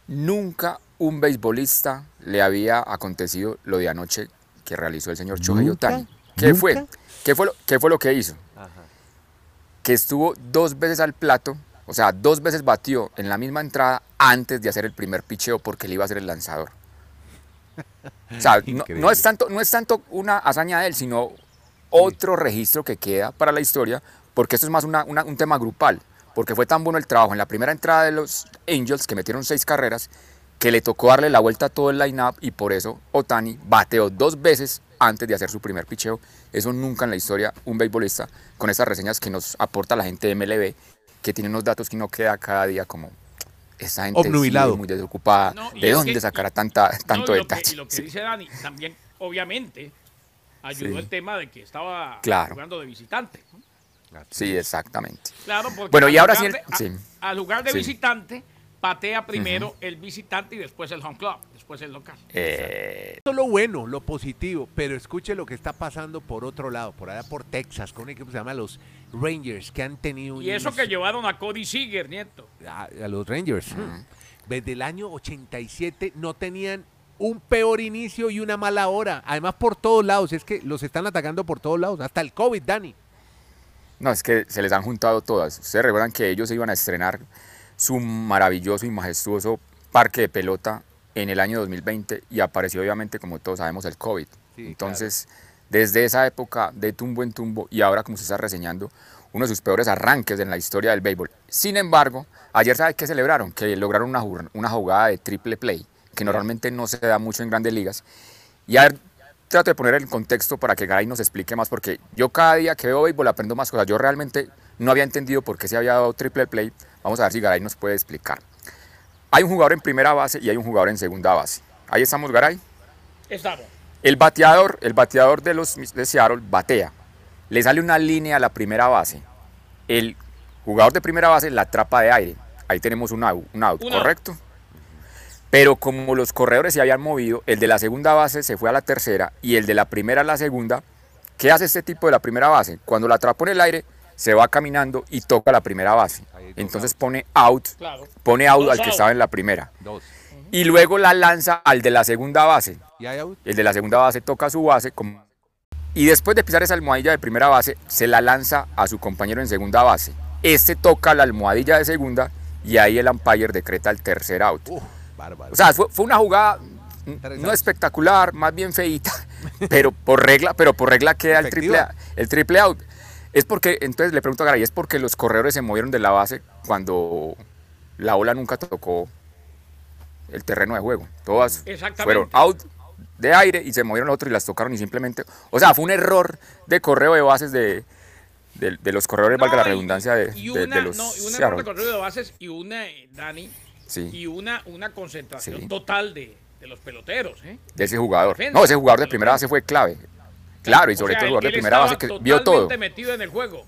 nunca 0.07 0.79
un 0.97 1.19
beisbolista 1.19 2.05
le 2.25 2.41
había 2.41 2.79
acontecido 2.85 3.59
lo 3.65 3.77
de 3.77 3.89
anoche 3.89 4.27
que 4.65 4.75
realizó 4.75 5.11
el 5.11 5.17
señor 5.17 5.39
Shohei 5.39 5.65
¿Nunca? 5.65 5.87
Otani. 5.87 6.07
¿Qué 6.35 6.53
fue? 6.53 6.85
¿Qué 7.27 7.35
fue, 7.35 7.47
lo, 7.47 7.51
¿Qué 7.65 7.77
fue 7.77 7.89
lo 7.89 7.99
que 7.99 8.13
hizo? 8.13 8.35
Que 9.83 9.91
estuvo 9.91 10.33
dos 10.49 10.79
veces 10.79 11.01
al 11.01 11.11
plato, 11.11 11.57
o 11.85 11.93
sea, 11.93 12.13
dos 12.13 12.41
veces 12.41 12.63
batió 12.63 13.11
en 13.17 13.27
la 13.27 13.37
misma 13.37 13.59
entrada 13.59 14.01
antes 14.17 14.61
de 14.61 14.69
hacer 14.69 14.85
el 14.85 14.93
primer 14.93 15.23
picheo 15.23 15.59
porque 15.59 15.87
él 15.87 15.93
iba 15.93 16.05
a 16.05 16.07
ser 16.07 16.19
el 16.19 16.25
lanzador. 16.25 16.71
O 18.37 18.39
sea, 18.39 18.61
no, 18.95 19.11
es 19.11 19.21
tanto, 19.21 19.49
no 19.49 19.59
es 19.59 19.69
tanto 19.69 20.03
una 20.09 20.37
hazaña 20.37 20.79
de 20.79 20.87
él, 20.87 20.95
sino 20.95 21.31
otro 21.89 22.37
registro 22.37 22.85
que 22.85 22.95
queda 22.95 23.33
para 23.33 23.51
la 23.51 23.59
historia, 23.59 24.01
porque 24.33 24.55
esto 24.55 24.65
es 24.65 24.71
más 24.71 24.85
una- 24.85 25.03
una- 25.03 25.25
un 25.25 25.35
tema 25.35 25.57
grupal, 25.57 25.99
porque 26.33 26.55
fue 26.55 26.65
tan 26.65 26.85
bueno 26.85 26.97
el 26.97 27.07
trabajo 27.07 27.33
en 27.33 27.39
la 27.39 27.45
primera 27.45 27.73
entrada 27.73 28.03
de 28.03 28.13
los 28.13 28.45
Angels, 28.69 29.05
que 29.05 29.15
metieron 29.15 29.43
seis 29.43 29.65
carreras, 29.65 30.09
que 30.59 30.71
le 30.71 30.81
tocó 30.81 31.07
darle 31.07 31.29
la 31.29 31.39
vuelta 31.39 31.67
a 31.67 31.69
todo 31.69 31.89
el 31.91 31.99
line-up 31.99 32.35
y 32.41 32.51
por 32.51 32.73
eso 32.73 32.99
Otani 33.11 33.59
bateó 33.65 34.09
dos 34.09 34.41
veces 34.41 34.81
antes 34.99 35.27
de 35.27 35.35
hacer 35.35 35.49
su 35.49 35.59
primer 35.59 35.85
picheo. 35.85 36.19
Eso 36.51 36.73
nunca 36.73 37.05
en 37.05 37.11
la 37.11 37.15
historia 37.17 37.53
un 37.65 37.77
beisbolista, 37.77 38.27
con 38.57 38.69
estas 38.69 38.87
reseñas 38.87 39.19
que 39.19 39.29
nos 39.29 39.55
aporta 39.59 39.95
la 39.95 40.03
gente 40.03 40.27
de 40.27 40.33
MLB, 40.35 40.73
que 41.21 41.33
tiene 41.33 41.49
unos 41.49 41.63
datos 41.63 41.89
que 41.89 41.97
no 41.97 42.07
queda 42.07 42.37
cada 42.37 42.65
día 42.65 42.85
como... 42.85 43.11
Esa 43.77 44.05
gente 44.05 44.19
Obnubilado. 44.19 44.75
muy 44.75 44.87
desocupada. 44.87 45.53
No, 45.53 45.69
¿De 45.79 45.91
dónde 45.91 46.11
que- 46.13 46.19
sacará 46.21 46.49
tanta, 46.49 46.89
tanto 47.05 47.33
No, 47.33 47.35
y 47.35 47.37
lo 47.41 47.47
que- 47.47 47.55
detalle? 47.55 47.73
Y 47.73 47.75
lo 47.75 47.85
que 47.87 47.95
Sí. 47.95 48.01
dice 48.01 48.21
Dani, 48.21 48.47
también, 48.63 48.95
obviamente, 49.19 49.91
ayudó 50.63 50.93
Sí. 50.93 50.97
el 50.97 51.07
tema 51.07 51.37
de 51.37 51.51
que 51.51 51.61
estaba 51.61 52.19
Claro. 52.23 52.55
jugando 52.55 52.79
de 52.79 52.87
visitante. 52.87 53.43
¿no? 54.11 54.19
Sí, 54.31 54.57
exactamente. 54.57 55.29
Claro, 55.45 55.69
porque 55.75 55.91
Bueno, 55.91 56.09
y 56.09 56.17
ahora 56.17 56.33
sí 56.33 56.47
el- 56.47 56.55
a- 56.55 57.29
al 57.29 57.37
lugar 57.37 57.63
de 57.63 57.71
Sí. 57.73 57.77
visitante, 57.77 58.43
patea 58.79 59.25
primero 59.25 59.75
el 59.81 59.95
visitante 59.97 60.55
y 60.55 60.59
después 60.59 60.91
el 60.91 61.03
home 61.03 61.17
club, 61.17 61.35
después 61.53 61.81
el 61.81 61.91
local. 61.91 62.15
Eh, 62.29 63.13
Esto 63.17 63.31
es 63.31 63.35
lo 63.35 63.47
bueno, 63.47 63.87
lo 63.87 64.01
positivo, 64.01 64.69
pero 64.75 64.95
escuche 64.95 65.33
lo 65.35 65.45
que 65.45 65.53
está 65.55 65.73
pasando 65.73 66.21
por 66.21 66.45
otro 66.45 66.69
lado, 66.69 66.91
por 66.93 67.09
allá 67.09 67.27
por 67.27 67.43
Texas, 67.43 67.91
con 67.93 68.03
un 68.03 68.09
equipo 68.11 68.27
que 68.27 68.33
se 68.33 68.37
llama 68.37 68.53
los 68.53 68.79
Rangers, 69.13 69.71
que 69.71 69.83
han 69.83 69.97
tenido 69.97 70.35
un 70.35 70.43
Y 70.43 70.51
eso 70.51 70.71
que 70.73 70.87
llevaron 70.87 71.25
a 71.25 71.37
Cody 71.39 71.65
Seager, 71.65 72.07
nieto. 72.09 72.47
a, 72.67 72.83
a 72.83 73.07
los 73.07 73.27
Rangers. 73.27 73.67
Desde 74.47 74.71
el 74.73 74.81
año 74.81 75.09
87 75.11 76.13
no 76.15 76.33
tenían 76.33 76.85
un 77.19 77.39
peor 77.39 77.81
inicio 77.81 78.29
y 78.29 78.39
una 78.39 78.57
mala 78.57 78.87
hora. 78.87 79.23
Además, 79.25 79.55
por 79.55 79.75
todos 79.75 80.05
lados. 80.05 80.31
Es 80.33 80.43
que 80.45 80.61
los 80.61 80.83
están 80.83 81.05
atacando 81.07 81.43
por 81.45 81.59
todos 81.59 81.79
lados. 81.79 81.99
Hasta 81.99 82.21
el 82.21 82.31
COVID, 82.31 82.61
Dani. 82.63 82.93
No, 83.99 84.11
es 84.11 84.21
que 84.21 84.45
se 84.47 84.61
les 84.61 84.71
han 84.71 84.83
juntado 84.83 85.21
todas. 85.21 85.57
Ustedes 85.59 85.83
recuerdan 85.83 86.11
que 86.11 86.29
ellos 86.29 86.51
iban 86.51 86.69
a 86.69 86.73
estrenar 86.73 87.19
su 87.77 87.99
maravilloso 87.99 88.85
y 88.85 88.91
majestuoso 88.91 89.59
parque 89.91 90.21
de 90.21 90.29
pelota 90.29 90.83
en 91.15 91.29
el 91.29 91.39
año 91.39 91.59
2020 91.59 92.23
y 92.29 92.41
apareció 92.41 92.81
obviamente, 92.81 93.19
como 93.19 93.39
todos 93.39 93.59
sabemos, 93.59 93.85
el 93.85 93.97
COVID. 93.97 94.27
Sí, 94.55 94.67
Entonces, 94.67 95.27
desde 95.69 96.03
esa 96.03 96.25
época, 96.27 96.71
de 96.73 96.91
tumbo 96.91 97.23
en 97.23 97.31
tumbo, 97.31 97.67
y 97.69 97.81
ahora 97.81 98.03
como 98.03 98.17
se 98.17 98.23
está 98.23 98.37
reseñando, 98.37 98.91
uno 99.33 99.45
de 99.45 99.49
sus 99.49 99.61
peores 99.61 99.87
arranques 99.87 100.39
en 100.39 100.49
la 100.49 100.57
historia 100.57 100.91
del 100.91 101.01
béisbol. 101.01 101.29
Sin 101.47 101.77
embargo, 101.77 102.25
ayer 102.53 102.75
¿sabe 102.75 102.93
qué 102.95 103.05
celebraron? 103.05 103.51
Que 103.51 103.75
lograron 103.75 104.09
una, 104.09 104.23
una 104.53 104.69
jugada 104.69 105.07
de 105.07 105.17
triple 105.17 105.57
play, 105.57 105.85
que 106.15 106.25
normalmente 106.25 106.71
no 106.71 106.87
se 106.87 106.97
da 106.97 107.19
mucho 107.19 107.43
en 107.43 107.49
grandes 107.49 107.73
ligas. 107.73 108.03
Y 108.65 108.77
a 108.77 108.83
ver, 108.83 108.97
trato 109.47 109.71
de 109.71 109.75
poner 109.75 109.95
el 109.95 110.07
contexto 110.07 110.57
para 110.57 110.75
que 110.75 110.85
Garay 110.85 111.05
nos 111.05 111.19
explique 111.19 111.55
más, 111.55 111.69
porque 111.69 111.99
yo 112.15 112.29
cada 112.29 112.55
día 112.55 112.75
que 112.75 112.87
veo 112.87 113.03
béisbol 113.03 113.27
aprendo 113.27 113.55
más 113.55 113.69
cosas. 113.69 113.85
Yo 113.85 113.97
realmente 113.97 114.49
no 114.79 114.91
había 114.91 115.03
entendido 115.03 115.41
por 115.41 115.57
qué 115.57 115.67
se 115.67 115.77
había 115.77 115.93
dado 115.93 116.13
triple 116.13 116.47
play. 116.47 116.71
Vamos 117.03 117.19
a 117.19 117.23
ver 117.23 117.31
si 117.31 117.39
Garay 117.39 117.59
nos 117.59 117.75
puede 117.75 117.95
explicar. 117.95 118.39
Hay 119.31 119.43
un 119.43 119.49
jugador 119.49 119.73
en 119.73 119.79
primera 119.79 120.13
base 120.13 120.39
y 120.41 120.49
hay 120.49 120.57
un 120.57 120.63
jugador 120.63 120.89
en 120.89 120.97
segunda 120.97 121.33
base. 121.33 121.61
Ahí 121.89 122.01
estamos, 122.01 122.31
Garay. 122.31 122.59
Estamos. 123.29 123.65
El 124.03 124.15
bateador, 124.15 124.77
el 124.81 124.93
bateador 124.93 125.41
de 125.41 125.53
los 125.53 125.75
de 125.75 126.05
Seattle 126.05 126.39
batea. 126.49 126.91
Le 127.49 127.63
sale 127.63 127.81
una 127.81 127.97
línea 127.97 128.37
a 128.37 128.39
la 128.39 128.49
primera 128.49 128.87
base. 128.87 129.21
El 129.87 130.15
jugador 130.65 130.93
de 130.93 131.01
primera 131.01 131.29
base 131.29 131.49
la 131.49 131.63
atrapa 131.63 132.01
de 132.01 132.11
aire. 132.11 132.35
Ahí 132.67 132.79
tenemos 132.79 133.11
un 133.11 133.23
out, 133.23 133.45
un 133.53 133.63
out. 133.63 133.81
¿correcto? 133.81 134.37
Pero 135.49 135.77
como 135.77 136.13
los 136.13 136.33
corredores 136.33 136.73
se 136.73 136.81
habían 136.81 137.01
movido, 137.01 137.41
el 137.45 137.59
de 137.59 137.67
la 137.67 137.79
segunda 137.79 138.13
base 138.13 138.43
se 138.43 138.57
fue 138.57 138.69
a 138.69 138.73
la 138.73 138.81
tercera 138.81 139.31
y 139.41 139.55
el 139.55 139.65
de 139.65 139.73
la 139.73 139.85
primera 139.85 140.21
a 140.21 140.23
la 140.25 140.37
segunda, 140.37 140.83
¿qué 141.37 141.51
hace 141.51 141.65
este 141.65 141.83
tipo 141.83 142.07
de 142.07 142.11
la 142.11 142.19
primera 142.19 142.49
base? 142.49 142.79
Cuando 142.83 143.07
la 143.07 143.15
atrapó 143.15 143.45
en 143.45 143.53
el 143.53 143.61
aire, 143.61 143.85
se 144.17 144.33
va 144.33 144.49
caminando 144.49 145.05
y 145.09 145.21
toca 145.21 145.53
la 145.53 145.61
primera 145.61 145.93
base. 145.93 146.23
Entonces 146.57 146.93
pone 146.93 147.25
out, 147.33 147.67
Claro. 147.77 148.03
pone 148.23 148.47
out 148.49 148.63
Dos 148.63 148.71
al 148.71 148.77
que 148.79 148.83
out. 148.83 148.91
estaba 148.91 149.11
en 149.11 149.19
la 149.19 149.27
primera. 149.27 149.71
Dos. 149.79 150.03
Y 150.51 150.63
luego 150.65 150.97
la 150.97 151.13
lanza 151.13 151.61
al 151.63 151.81
de 151.81 151.91
la 151.91 152.03
segunda 152.03 152.43
base. 152.45 152.77
El 152.99 153.55
de 153.55 153.63
la 153.63 153.71
segunda 153.73 153.99
base 153.99 154.19
toca 154.21 154.49
su 154.49 154.63
base 154.63 154.91
como- 154.91 155.23
y 155.93 156.05
después 156.07 156.35
de 156.35 156.43
pisar 156.43 156.63
esa 156.63 156.73
almohadilla 156.73 157.11
de 157.11 157.19
primera 157.19 157.47
base, 157.47 157.77
se 157.87 158.07
la 158.07 158.21
lanza 158.21 158.67
a 158.75 158.87
su 158.87 158.97
compañero 158.99 159.39
en 159.41 159.47
segunda 159.47 159.83
base. 159.83 160.13
Este 160.43 160.75
toca 160.75 161.13
la 161.13 161.23
almohadilla 161.23 161.77
de 161.77 161.85
segunda 161.85 162.31
y 162.65 162.77
ahí 162.77 162.97
el 162.97 163.07
umpire 163.07 163.47
decreta 163.53 163.89
el 163.91 164.01
tercer 164.01 164.41
out. 164.43 164.61
Uf, 164.69 164.83
bárbaro. 165.15 165.53
O 165.53 165.55
sea, 165.55 165.73
fue, 165.73 165.87
fue 165.89 166.05
una 166.05 166.17
jugada 166.17 166.59
no 167.37 167.51
espectacular, 167.53 168.33
más 168.33 168.53
bien 168.53 168.73
feita, 168.73 169.11
pero 169.69 169.91
por 169.91 170.25
regla, 170.25 170.53
pero 170.53 170.73
por 170.73 170.89
regla 170.89 171.13
queda 171.15 171.39
el 171.39 171.49
triple, 171.49 171.79
el 172.15 172.27
triple 172.29 172.59
out. 172.59 172.79
Es 173.33 173.45
porque, 173.45 173.77
entonces 173.81 174.13
le 174.13 174.21
pregunto 174.21 174.43
a 174.43 174.47
Garay, 174.47 174.63
es 174.63 174.71
porque 174.71 174.99
los 174.99 175.15
corredores 175.15 175.53
se 175.53 175.61
movieron 175.61 175.91
de 175.91 175.99
la 175.99 176.09
base 176.11 176.41
cuando 176.65 177.35
la 177.97 178.15
bola 178.15 178.33
nunca 178.33 178.57
tocó 178.57 179.07
el 180.31 180.43
terreno 180.43 180.73
de 180.75 180.79
juego. 180.81 181.07
Todas 181.25 181.63
fueron 182.03 182.29
out 182.33 182.63
de 183.17 183.33
aire 183.33 183.61
y 183.63 183.73
se 183.73 183.83
movieron 183.83 184.07
los 184.07 184.15
otros 184.15 184.29
y 184.29 184.33
las 184.33 184.45
tocaron 184.45 184.73
y 184.73 184.77
simplemente, 184.77 185.23
o 185.49 185.59
sea, 185.59 185.73
fue 185.73 185.85
un 185.85 185.91
error 185.91 186.37
de 186.67 186.81
correo 186.81 187.13
de 187.13 187.21
bases 187.21 187.51
de, 187.51 187.83
de, 188.55 188.77
de 188.81 188.91
los 188.91 189.07
corredores, 189.07 189.37
valga 189.39 189.57
la 189.57 189.63
No, 189.63 189.69
redundancia, 189.69 190.13
de, 190.15 190.31
y 190.37 190.49
de- 190.53 190.59
de 190.59 190.65
una, 190.65 190.81
los 190.81 190.97
no, 190.97 191.09
y 191.15 191.25
un 191.25 191.35
error 191.35 191.57
de 191.57 191.63
corrido 191.63 191.91
de 191.93 191.97
bases 191.97 192.33
y 192.39 192.47
una, 192.47 192.87
eh, 192.87 193.09
Dani, 193.13 193.51
Sí. 193.87 194.09
y 194.11 194.27
una, 194.27 194.61
una 194.65 194.91
concentración 194.93 195.61
Sí. 195.61 195.67
total 195.67 196.13
de, 196.13 196.35
de 196.59 196.67
los 196.67 196.79
peloteros. 196.79 197.39
¿eh? 197.43 197.57
de 197.75 197.83
ese 197.83 197.97
jugador. 197.97 198.37
No, 198.51 198.63
ese 198.65 198.75
jugador 198.75 198.99
de 198.99 199.07
primera 199.07 199.31
base 199.31 199.47
fue 199.47 199.61
clave. 199.61 199.97
Claro, 200.67 200.91
y 200.91 200.95
sobre 200.95 201.13
O 201.13 201.15
sea, 201.15 201.19
todo 201.19 201.25
el 201.25 201.31
jugador 201.31 201.43
de 201.43 201.51
primera 201.51 201.79
base 201.79 201.97
que 201.97 202.07
vio 202.21 202.43
todo. 202.43 202.61
totalmente 202.63 202.77
metido 202.77 203.13
en 203.13 203.21
el 203.21 203.29
juego. 203.29 203.65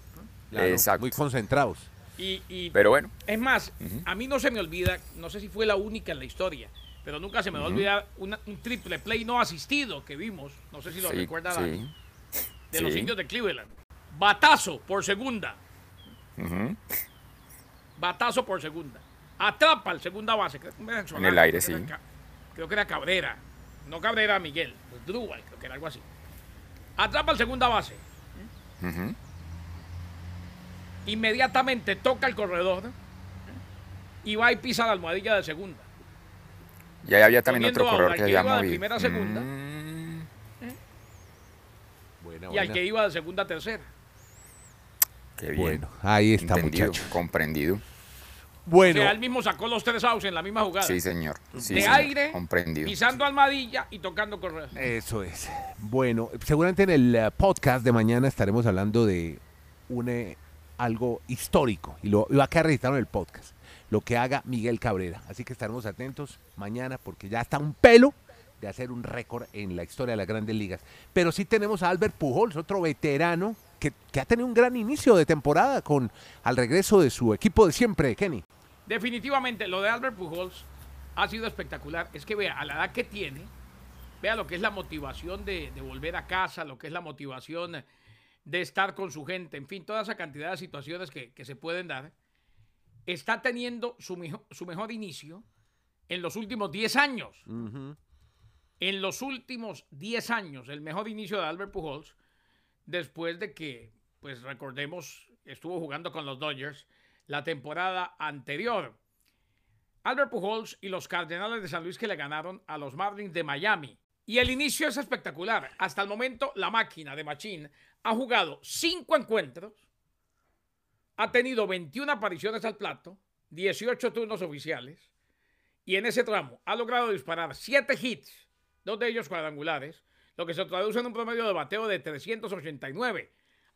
Claro, 0.51 0.67
exacto. 0.67 1.01
Muy 1.01 1.11
concentrados. 1.11 1.77
Y, 2.17 2.41
y 2.49 2.69
Pero 2.71 2.89
bueno, 2.89 3.09
es 3.27 3.39
más, 3.39 3.71
a 4.05 4.13
mí 4.15 4.27
no 4.27 4.39
se 4.39 4.51
me 4.51 4.59
olvida, 4.59 4.97
no 5.15 5.29
sé 5.29 5.39
si 5.39 5.47
fue 5.47 5.65
la 5.65 5.75
única 5.77 6.11
en 6.11 6.19
la 6.19 6.25
historia, 6.25 6.67
pero 7.05 7.19
nunca 7.19 7.41
se 7.41 7.49
me 7.49 7.59
va 7.59 7.65
a 7.65 7.67
olvidar 7.69 8.07
una- 8.17 8.39
un 8.45 8.57
triple 8.61 8.99
play 8.99 9.23
no 9.23 9.39
asistido 9.39 10.03
que 10.03 10.15
vimos, 10.17 10.51
no 10.73 10.81
sé 10.81 10.91
si 10.91 10.99
lo 10.99 11.09
sí, 11.11 11.15
recuerda 11.17 11.53
Dani, 11.53 11.89
sí. 12.31 12.41
de 12.71 12.81
los 12.81 12.93
indios 12.95 13.15
de 13.15 13.25
Cleveland. 13.25 13.69
Batazo 14.17 14.79
por 14.81 15.05
segunda. 15.05 15.55
Batazo 17.99 18.45
por 18.45 18.61
segunda. 18.61 18.99
Atrapa 19.37 19.91
al 19.91 20.01
segunda 20.01 20.35
base. 20.35 20.59
En 21.15 21.25
el 21.25 21.37
aire, 21.39 21.59
creo 21.59 21.77
que 21.77 21.83
sí. 21.83 21.87
era 21.87 21.99
Creo 22.55 22.67
que 22.67 22.73
era 22.73 22.85
Cabrera. 22.85 23.37
No 23.87 24.01
Cabrera 24.01 24.39
Miguel. 24.39 24.73
Pues 24.89 25.05
Drubal, 25.05 25.41
creo 25.45 25.59
que 25.59 25.65
era 25.65 25.75
algo 25.75 25.87
así. 25.87 26.01
Atrapa 26.99 27.31
al 27.31 27.37
segunda 27.37 27.67
base. 27.69 27.93
Inmediatamente 31.05 31.95
toca 31.95 32.27
el 32.27 32.35
corredor. 32.35 32.83
Y 34.25 34.35
va 34.35 34.51
y 34.51 34.57
pisa 34.57 34.85
la 34.85 34.91
almohadilla 34.91 35.35
de 35.35 35.43
segunda. 35.43 35.77
Y 37.07 37.13
ahí 37.15 37.21
había 37.21 37.41
también 37.41 37.63
Poniendo 37.73 37.81
otro 37.83 37.91
corredor 37.97 38.15
que 38.17 38.23
que 38.25 38.29
iba 38.31 38.61
de 38.61 38.67
primera 38.67 38.95
a 38.95 38.99
segunda. 38.99 39.39
Mm, 39.41 40.21
Buena, 42.21 42.51
Y 42.51 42.57
al 42.57 42.71
que 42.73 42.83
iba 42.83 43.03
de 43.05 43.11
segunda 43.11 43.43
a 43.43 43.47
tercera. 43.47 43.83
qué 45.37 45.51
bien. 45.51 45.61
Bueno, 45.61 45.87
ahí 46.03 46.33
está, 46.33 46.55
Entendido, 46.55 46.87
muchacho. 46.87 47.03
comprendido. 47.09 47.79
Bueno, 48.69 48.99
O 48.99 49.03
sea, 49.03 49.11
él 49.11 49.19
mismo 49.19 49.41
sacó 49.41 49.67
los 49.67 49.83
tres 49.83 50.03
outs 50.03 50.25
en 50.25 50.33
la 50.35 50.41
misma 50.41 50.63
jugada. 50.63 50.85
Sí, 50.85 51.01
señor. 51.01 51.37
Sí, 51.57 51.73
de 51.75 51.81
señor. 51.81 51.95
aire, 51.95 52.31
Comprendido. 52.31 52.85
pisando 52.87 53.25
almohadilla 53.25 53.87
y 53.89 53.99
tocando 53.99 54.39
corredor. 54.39 54.69
eso 54.77 55.23
es. 55.23 55.49
Bueno, 55.79 56.29
seguramente 56.45 56.83
en 56.83 56.89
el 56.91 57.15
eh, 57.15 57.31
podcast 57.35 57.83
de 57.83 57.91
mañana 57.91 58.27
estaremos 58.27 58.65
hablando 58.65 59.05
de 59.05 59.39
un, 59.89 60.07
eh, 60.09 60.37
algo 60.77 61.21
histórico 61.27 61.97
y 62.03 62.09
lo 62.09 62.27
va 62.35 62.43
a 62.43 62.47
quedar 62.47 62.65
registrado 62.67 62.95
en 62.95 62.99
el 62.99 63.07
podcast. 63.07 63.53
Lo 63.89 64.01
que 64.01 64.17
haga 64.17 64.43
Miguel 64.45 64.79
Cabrera. 64.79 65.21
Así 65.27 65.43
que 65.43 65.53
estaremos 65.53 65.85
atentos 65.87 66.37
mañana 66.55 66.97
porque 66.97 67.27
ya 67.27 67.41
está 67.41 67.57
un 67.57 67.73
pelo 67.73 68.13
de 68.61 68.67
hacer 68.67 68.91
un 68.91 69.01
récord 69.03 69.45
en 69.53 69.75
la 69.75 69.83
historia 69.83 70.11
de 70.13 70.17
las 70.17 70.27
grandes 70.27 70.55
ligas. 70.55 70.81
Pero 71.13 71.31
sí 71.31 71.45
tenemos 71.45 71.81
a 71.81 71.89
Albert 71.89 72.13
Pujols, 72.15 72.55
otro 72.55 72.81
veterano 72.81 73.55
que, 73.79 73.93
que 74.11 74.19
ha 74.19 74.25
tenido 74.25 74.45
un 74.45 74.53
gran 74.53 74.75
inicio 74.75 75.15
de 75.15 75.25
temporada 75.25 75.81
con 75.81 76.11
al 76.43 76.55
regreso 76.57 77.01
de 77.01 77.09
su 77.09 77.33
equipo 77.33 77.65
de 77.65 77.71
siempre, 77.73 78.15
Kenny. 78.15 78.43
Definitivamente, 78.89 79.67
lo 79.67 79.81
de 79.81 79.89
Albert 79.89 80.15
Pujols 80.17 80.65
ha 81.15 81.27
sido 81.27 81.45
espectacular. 81.47 82.09
Es 82.13 82.25
que 82.25 82.35
vea, 82.35 82.59
a 82.59 82.65
la 82.65 82.73
edad 82.73 82.91
que 82.91 83.03
tiene, 83.03 83.41
vea 84.21 84.35
lo 84.35 84.47
que 84.47 84.55
es 84.55 84.61
la 84.61 84.71
motivación 84.71 85.45
de, 85.45 85.71
de 85.71 85.81
volver 85.81 86.15
a 86.15 86.25
casa, 86.27 86.63
lo 86.65 86.77
que 86.79 86.87
es 86.87 86.93
la 86.93 86.99
motivación 87.01 87.83
de 88.45 88.61
estar 88.61 88.95
con 88.95 89.11
su 89.11 89.25
gente, 89.25 89.57
en 89.57 89.67
fin, 89.67 89.85
toda 89.85 90.01
esa 90.01 90.15
cantidad 90.17 90.49
de 90.51 90.57
situaciones 90.57 91.11
que, 91.11 91.31
que 91.33 91.45
se 91.45 91.55
pueden 91.55 91.87
dar. 91.87 92.11
Está 93.05 93.41
teniendo 93.43 93.95
su, 93.99 94.17
mejo- 94.17 94.45
su 94.49 94.65
mejor 94.65 94.91
inicio 94.91 95.43
en 96.07 96.21
los 96.23 96.35
últimos 96.35 96.71
10 96.71 96.95
años. 96.95 97.35
En 98.79 99.01
los 99.01 99.21
últimos 99.21 99.85
10 99.91 100.29
años, 100.31 100.67
el 100.69 100.81
mejor 100.81 101.07
inicio 101.07 101.37
de 101.37 101.45
Albert 101.45 101.71
Pujols, 101.71 102.15
después 102.87 103.37
de 103.39 103.53
que, 103.53 103.91
pues 104.19 104.41
recordemos, 104.41 105.29
estuvo 105.45 105.79
jugando 105.79 106.11
con 106.11 106.25
los 106.25 106.39
Dodgers 106.39 106.87
la 107.29 107.43
temporada 107.43 108.15
anterior. 108.17 108.99
Albert 110.01 110.31
Pujols 110.31 110.79
y 110.81 110.89
los 110.89 111.07
Cardenales 111.07 111.61
de 111.61 111.67
San 111.67 111.83
Luis 111.83 111.99
que 111.99 112.07
le 112.07 112.15
ganaron 112.15 112.63
a 112.65 112.79
los 112.79 112.95
Marlins 112.95 113.33
de 113.33 113.43
Miami. 113.43 113.99
Y 114.25 114.39
el 114.39 114.49
inicio 114.49 114.87
es 114.87 114.97
espectacular. 114.97 115.69
Hasta 115.77 116.01
el 116.01 116.07
momento, 116.07 116.51
la 116.55 116.71
máquina 116.71 117.15
de 117.15 117.23
Machín 117.23 117.71
ha 118.01 118.15
jugado 118.15 118.59
5 118.63 119.15
encuentros, 119.15 119.73
ha 121.17 121.31
tenido 121.31 121.67
21 121.67 122.11
apariciones 122.11 122.65
al 122.65 122.77
plato, 122.77 123.19
18 123.51 124.11
turnos 124.11 124.41
oficiales, 124.41 125.11
y 125.85 125.97
en 125.97 126.07
ese 126.07 126.23
tramo 126.23 126.61
ha 126.65 126.75
logrado 126.75 127.11
disparar 127.11 127.53
7 127.53 127.93
hits, 128.01 128.49
dos 128.83 128.97
de 128.97 129.07
ellos 129.07 129.29
cuadrangulares, 129.29 130.03
lo 130.35 130.47
que 130.47 130.55
se 130.55 130.65
traduce 130.65 130.99
en 130.99 131.05
un 131.05 131.13
promedio 131.13 131.45
de 131.45 131.53
bateo 131.53 131.87
de 131.87 131.99
389. 131.99 133.31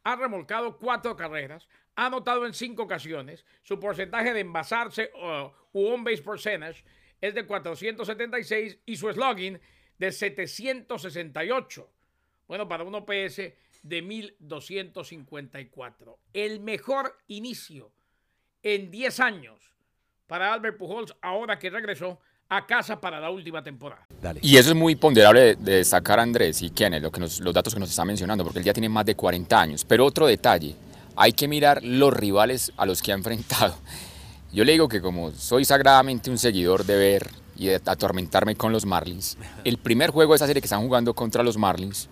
Ha 0.06 0.16
remolcado 0.16 0.80
4 0.80 1.16
carreras, 1.16 1.68
ha 1.96 2.08
anotado 2.08 2.46
en 2.46 2.54
5 2.54 2.84
ocasiones, 2.84 3.46
su 3.62 3.80
porcentaje 3.80 4.34
de 4.34 4.42
envasarse 4.42 5.12
o 5.16 5.54
u 5.74 5.88
on 5.88 6.04
base 6.04 6.22
percentage 6.22 6.84
es 7.22 7.34
de 7.34 7.46
476 7.46 8.80
y 8.86 8.96
su 8.98 9.12
slugging 9.12 9.60
de 9.98 10.12
768. 10.12 11.90
Bueno, 12.48 12.68
para 12.68 12.84
un 12.84 12.94
OPS 12.96 13.38
de 13.84 14.02
1254. 14.02 16.18
El 16.34 16.60
mejor 16.60 17.18
inicio 17.28 17.92
en 18.62 18.92
10 18.92 19.20
años 19.20 19.60
para 20.28 20.54
Albert 20.54 20.78
Pujols 20.78 21.16
ahora 21.22 21.58
que 21.60 21.70
regresó 21.70 22.20
a 22.50 22.66
casa 22.68 23.00
para 23.02 23.20
la 23.20 23.30
última 23.30 23.64
temporada. 23.64 24.06
Dale. 24.22 24.40
Y 24.44 24.58
eso 24.58 24.70
es 24.70 24.76
muy 24.76 24.96
ponderable 24.96 25.42
de, 25.42 25.56
de 25.56 25.76
destacar 25.78 26.20
Andrés 26.20 26.62
y 26.62 26.70
Kenneth, 26.70 27.02
lo 27.04 27.12
que 27.12 27.20
nos- 27.20 27.40
los 27.40 27.54
datos 27.54 27.74
que 27.74 27.80
nos 27.80 27.90
está 27.90 28.06
mencionando, 28.06 28.44
porque 28.44 28.60
él 28.60 28.66
ya 28.66 28.74
tiene 28.74 28.90
más 28.90 29.06
de 29.06 29.16
40 29.16 29.60
años. 29.62 29.84
Pero 29.86 30.06
otro 30.06 30.28
detalle, 30.28 30.76
hay 31.16 31.34
que 31.34 31.48
mirar 31.48 31.84
los 31.84 32.14
rivales 32.14 32.72
a 32.78 32.86
los 32.86 33.02
que 33.02 33.12
ha 33.12 33.16
enfrentado. 33.16 33.76
Yo 34.52 34.64
le 34.64 34.74
digo 34.74 34.88
que 34.88 35.02
como 35.02 35.32
soy 35.32 35.66
sagradamente 35.66 36.30
un 36.30 36.38
seguidor 36.38 36.86
de 36.86 36.96
ver 36.96 37.32
y 37.56 37.68
de 37.68 37.82
atormentarme 37.86 38.56
con 38.56 38.72
los 38.72 38.86
Marlins, 38.86 39.38
el 39.64 39.78
primer 39.78 40.12
juego 40.12 40.34
de 40.34 40.38
esa 40.38 40.48
serie 40.48 40.62
que 40.62 40.68
están 40.68 40.84
jugando 40.84 41.14
contra 41.14 41.44
los 41.44 41.58
Marlins, 41.58 42.10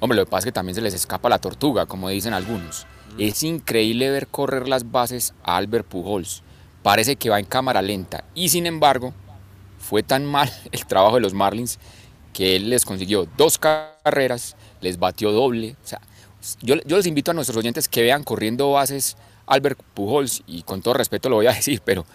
hombre, 0.00 0.16
lo 0.16 0.24
que 0.24 0.30
pasa 0.30 0.40
es 0.40 0.44
que 0.46 0.52
también 0.52 0.74
se 0.74 0.80
les 0.80 0.94
escapa 0.94 1.28
la 1.28 1.38
tortuga, 1.38 1.86
como 1.86 2.08
dicen 2.08 2.34
algunos. 2.34 2.86
Es 3.18 3.42
increíble 3.44 4.10
ver 4.10 4.26
correr 4.26 4.66
las 4.68 4.90
bases 4.90 5.34
a 5.44 5.56
Albert 5.56 5.86
Pujols. 5.86 6.42
Parece 6.82 7.16
que 7.16 7.30
va 7.30 7.38
en 7.38 7.46
cámara 7.46 7.80
lenta 7.80 8.24
y 8.34 8.48
sin 8.48 8.66
embargo 8.66 9.14
fue 9.78 10.02
tan 10.02 10.26
mal 10.26 10.50
el 10.72 10.86
trabajo 10.86 11.14
de 11.14 11.20
los 11.20 11.34
Marlins 11.34 11.78
que 12.32 12.56
él 12.56 12.70
les 12.70 12.84
consiguió 12.84 13.28
dos 13.36 13.58
carreras, 13.58 14.56
les 14.80 14.98
batió 14.98 15.30
doble. 15.30 15.76
O 15.84 15.86
sea, 15.86 16.00
yo, 16.62 16.76
yo 16.84 16.96
les 16.96 17.06
invito 17.06 17.30
a 17.30 17.34
nuestros 17.34 17.56
oyentes 17.56 17.88
que 17.88 18.02
vean 18.02 18.24
corriendo 18.24 18.72
bases 18.72 19.16
Albert 19.46 19.80
Pujols, 19.94 20.42
y 20.46 20.62
con 20.62 20.82
todo 20.82 20.94
respeto 20.94 21.28
lo 21.28 21.36
voy 21.36 21.46
a 21.46 21.52
decir, 21.54 21.80
pero 21.84 22.06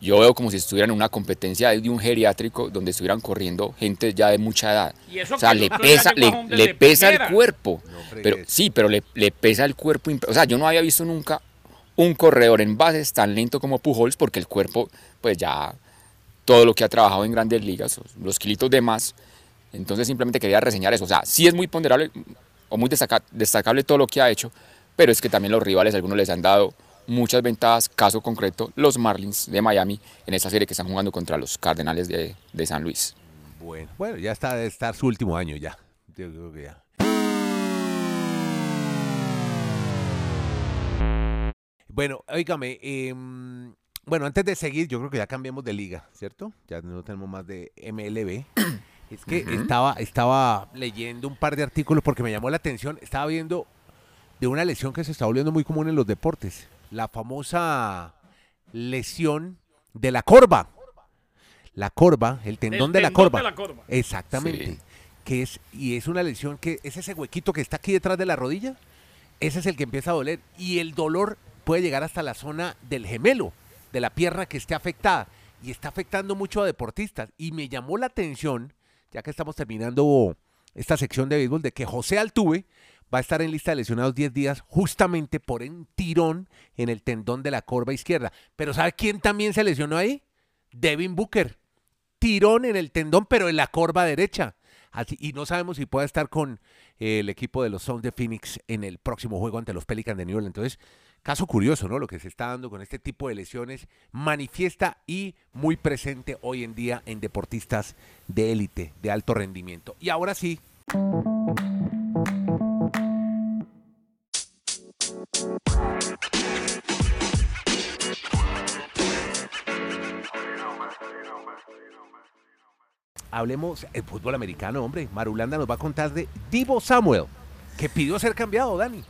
yo 0.00 0.20
veo 0.20 0.34
como 0.34 0.50
si 0.50 0.56
estuvieran 0.56 0.90
en 0.90 0.96
una 0.96 1.08
competencia 1.08 1.70
de 1.70 1.90
un 1.90 1.98
geriátrico 1.98 2.70
donde 2.70 2.92
estuvieran 2.92 3.20
corriendo 3.20 3.74
gente 3.78 4.14
ya 4.14 4.28
de 4.28 4.38
mucha 4.38 4.72
edad. 4.72 4.94
Y 5.10 5.18
eso 5.18 5.36
o 5.36 5.38
sea, 5.38 5.54
le 5.54 5.70
pesa, 5.70 6.12
ya 6.16 6.44
le, 6.48 6.74
pesa 6.74 7.10
el 7.10 7.32
cuerpo. 7.32 7.82
No 7.84 8.22
pero 8.22 8.36
sí, 8.46 8.70
pero 8.70 8.88
le, 8.88 9.02
le 9.14 9.32
pesa 9.32 9.64
el 9.64 9.74
cuerpo. 9.74 10.10
O 10.28 10.34
sea, 10.34 10.44
yo 10.44 10.58
no 10.58 10.68
había 10.68 10.80
visto 10.80 11.04
nunca 11.04 11.40
un 11.96 12.14
corredor 12.14 12.60
en 12.60 12.76
bases 12.76 13.12
tan 13.12 13.34
lento 13.34 13.60
como 13.60 13.78
Pujols 13.78 14.16
porque 14.16 14.38
el 14.38 14.46
cuerpo, 14.46 14.88
pues 15.20 15.36
ya 15.36 15.74
todo 16.44 16.64
lo 16.64 16.74
que 16.74 16.84
ha 16.84 16.88
trabajado 16.88 17.24
en 17.24 17.32
grandes 17.32 17.64
ligas, 17.64 18.00
los 18.20 18.38
kilitos 18.38 18.70
de 18.70 18.80
más. 18.80 19.14
Entonces 19.72 20.06
simplemente 20.06 20.38
quería 20.38 20.60
reseñar 20.60 20.94
eso. 20.94 21.04
O 21.04 21.08
sea, 21.08 21.22
sí 21.24 21.46
es 21.46 21.54
muy 21.54 21.66
ponderable 21.66 22.10
o 22.72 22.78
muy 22.78 22.88
destaca- 22.88 23.22
destacable 23.30 23.84
todo 23.84 23.98
lo 23.98 24.06
que 24.06 24.20
ha 24.22 24.30
hecho, 24.30 24.50
pero 24.96 25.12
es 25.12 25.20
que 25.20 25.28
también 25.28 25.52
los 25.52 25.62
rivales, 25.62 25.94
algunos 25.94 26.16
les 26.16 26.30
han 26.30 26.40
dado 26.40 26.72
muchas 27.06 27.42
ventajas, 27.42 27.88
caso 27.88 28.20
concreto, 28.22 28.72
los 28.76 28.96
Marlins 28.96 29.50
de 29.50 29.60
Miami 29.60 30.00
en 30.26 30.32
esta 30.34 30.48
serie 30.48 30.66
que 30.66 30.72
están 30.72 30.88
jugando 30.88 31.12
contra 31.12 31.36
los 31.36 31.58
Cardenales 31.58 32.08
de, 32.08 32.34
de 32.52 32.66
San 32.66 32.82
Luis. 32.82 33.14
Bueno, 33.60 33.90
bueno, 33.98 34.16
ya 34.16 34.32
está 34.32 34.56
de 34.56 34.66
estar 34.66 34.94
su 34.94 35.06
último 35.06 35.36
año 35.36 35.56
ya. 35.56 35.76
Yo 36.16 36.30
creo 36.30 36.52
que 36.52 36.62
ya. 36.62 36.82
Bueno, 41.88 42.24
oígame, 42.28 42.78
em, 42.80 43.74
bueno, 44.06 44.24
antes 44.24 44.44
de 44.46 44.56
seguir, 44.56 44.88
yo 44.88 44.98
creo 44.98 45.10
que 45.10 45.18
ya 45.18 45.26
cambiamos 45.26 45.62
de 45.62 45.74
liga, 45.74 46.08
¿cierto? 46.14 46.52
Ya 46.68 46.80
no 46.80 47.02
tenemos 47.04 47.28
más 47.28 47.46
de 47.46 47.70
MLB. 47.76 48.46
Es 49.12 49.24
que 49.24 49.44
estaba, 49.54 49.92
estaba 49.98 50.68
leyendo 50.74 51.28
un 51.28 51.36
par 51.36 51.54
de 51.54 51.62
artículos 51.62 52.02
porque 52.02 52.22
me 52.22 52.30
llamó 52.30 52.48
la 52.48 52.56
atención. 52.56 52.98
Estaba 53.02 53.26
viendo 53.26 53.66
de 54.40 54.46
una 54.46 54.64
lesión 54.64 54.92
que 54.92 55.04
se 55.04 55.12
está 55.12 55.26
volviendo 55.26 55.52
muy 55.52 55.64
común 55.64 55.88
en 55.88 55.94
los 55.94 56.06
deportes. 56.06 56.66
La 56.90 57.08
famosa 57.08 58.14
lesión 58.72 59.58
de 59.92 60.10
la 60.10 60.22
corva. 60.22 60.68
La 61.74 61.90
corva, 61.90 62.40
el 62.44 62.58
tendón, 62.58 62.88
El 62.88 62.92
de, 62.92 63.00
la 63.02 63.08
tendón 63.08 63.24
corva. 63.24 63.38
de 63.38 63.44
la 63.44 63.54
corva. 63.54 63.82
Exactamente. 63.88 64.66
Sí. 64.66 64.78
Que 65.24 65.42
es, 65.42 65.60
y 65.72 65.96
es 65.96 66.08
una 66.08 66.22
lesión 66.22 66.58
que 66.58 66.80
es 66.82 66.96
ese 66.96 67.14
huequito 67.14 67.52
que 67.52 67.60
está 67.60 67.76
aquí 67.76 67.92
detrás 67.92 68.18
de 68.18 68.26
la 68.26 68.36
rodilla. 68.36 68.76
Ese 69.40 69.58
es 69.58 69.66
el 69.66 69.76
que 69.76 69.84
empieza 69.84 70.10
a 70.10 70.14
doler. 70.14 70.40
Y 70.58 70.78
el 70.78 70.94
dolor 70.94 71.38
puede 71.64 71.82
llegar 71.82 72.02
hasta 72.02 72.22
la 72.22 72.34
zona 72.34 72.76
del 72.88 73.06
gemelo, 73.06 73.52
de 73.92 74.00
la 74.00 74.10
pierna 74.10 74.46
que 74.46 74.56
esté 74.56 74.74
afectada. 74.74 75.28
Y 75.62 75.70
está 75.70 75.88
afectando 75.88 76.34
mucho 76.34 76.62
a 76.62 76.66
deportistas. 76.66 77.30
Y 77.38 77.52
me 77.52 77.68
llamó 77.68 77.98
la 77.98 78.06
atención, 78.06 78.72
ya 79.12 79.22
que 79.22 79.30
estamos 79.30 79.56
terminando 79.56 80.36
esta 80.74 80.96
sección 80.96 81.28
de 81.28 81.36
béisbol, 81.36 81.62
de 81.62 81.72
que 81.72 81.84
José 81.84 82.18
Altuve 82.18 82.66
va 83.12 83.18
a 83.18 83.20
estar 83.20 83.42
en 83.42 83.50
lista 83.50 83.72
de 83.72 83.76
lesionados 83.76 84.14
10 84.14 84.32
días 84.32 84.62
justamente 84.66 85.38
por 85.38 85.62
un 85.62 85.86
tirón 85.94 86.48
en 86.76 86.88
el 86.88 87.02
tendón 87.02 87.42
de 87.42 87.50
la 87.50 87.62
corva 87.62 87.92
izquierda. 87.92 88.32
Pero 88.56 88.72
¿sabe 88.72 88.92
quién 88.92 89.20
también 89.20 89.52
se 89.52 89.64
lesionó 89.64 89.96
ahí? 89.96 90.22
Devin 90.72 91.14
Booker. 91.14 91.58
Tirón 92.18 92.64
en 92.64 92.76
el 92.76 92.90
tendón, 92.90 93.26
pero 93.26 93.48
en 93.48 93.56
la 93.56 93.66
corva 93.66 94.04
derecha. 94.04 94.56
Así, 94.90 95.16
y 95.20 95.32
no 95.32 95.44
sabemos 95.46 95.76
si 95.76 95.86
pueda 95.86 96.06
estar 96.06 96.28
con 96.28 96.60
eh, 96.98 97.20
el 97.20 97.28
equipo 97.28 97.62
de 97.62 97.70
los 97.70 97.82
Suns 97.82 98.02
de 98.02 98.12
Phoenix 98.12 98.60
en 98.68 98.84
el 98.84 98.98
próximo 98.98 99.38
juego 99.38 99.58
ante 99.58 99.72
los 99.72 99.84
Pelicans 99.84 100.18
de 100.18 100.26
New 100.26 100.36
Orleans. 100.36 100.56
Entonces, 100.56 100.78
caso 101.22 101.46
curioso, 101.46 101.88
¿no? 101.88 101.98
Lo 101.98 102.06
que 102.06 102.18
se 102.18 102.28
está 102.28 102.48
dando 102.48 102.70
con 102.70 102.82
este 102.82 102.98
tipo 102.98 103.28
de 103.28 103.34
lesiones 103.34 103.86
manifiesta 104.10 104.98
y 105.06 105.34
muy 105.52 105.76
presente 105.76 106.38
hoy 106.42 106.64
en 106.64 106.74
día 106.74 107.02
en 107.06 107.20
deportistas 107.20 107.94
de 108.28 108.52
élite, 108.52 108.92
de 109.02 109.10
alto 109.10 109.34
rendimiento. 109.34 109.96
Y 110.00 110.10
ahora 110.10 110.34
sí, 110.34 110.60
hablemos 123.30 123.86
el 123.92 124.02
fútbol 124.02 124.34
americano, 124.34 124.84
hombre. 124.84 125.08
Marulanda 125.12 125.56
nos 125.56 125.68
va 125.68 125.74
a 125.74 125.78
contar 125.78 126.12
de 126.12 126.28
Divo 126.50 126.80
Samuel, 126.80 127.24
que 127.78 127.88
pidió 127.88 128.18
ser 128.18 128.34
cambiado, 128.34 128.76
Dani. 128.76 129.02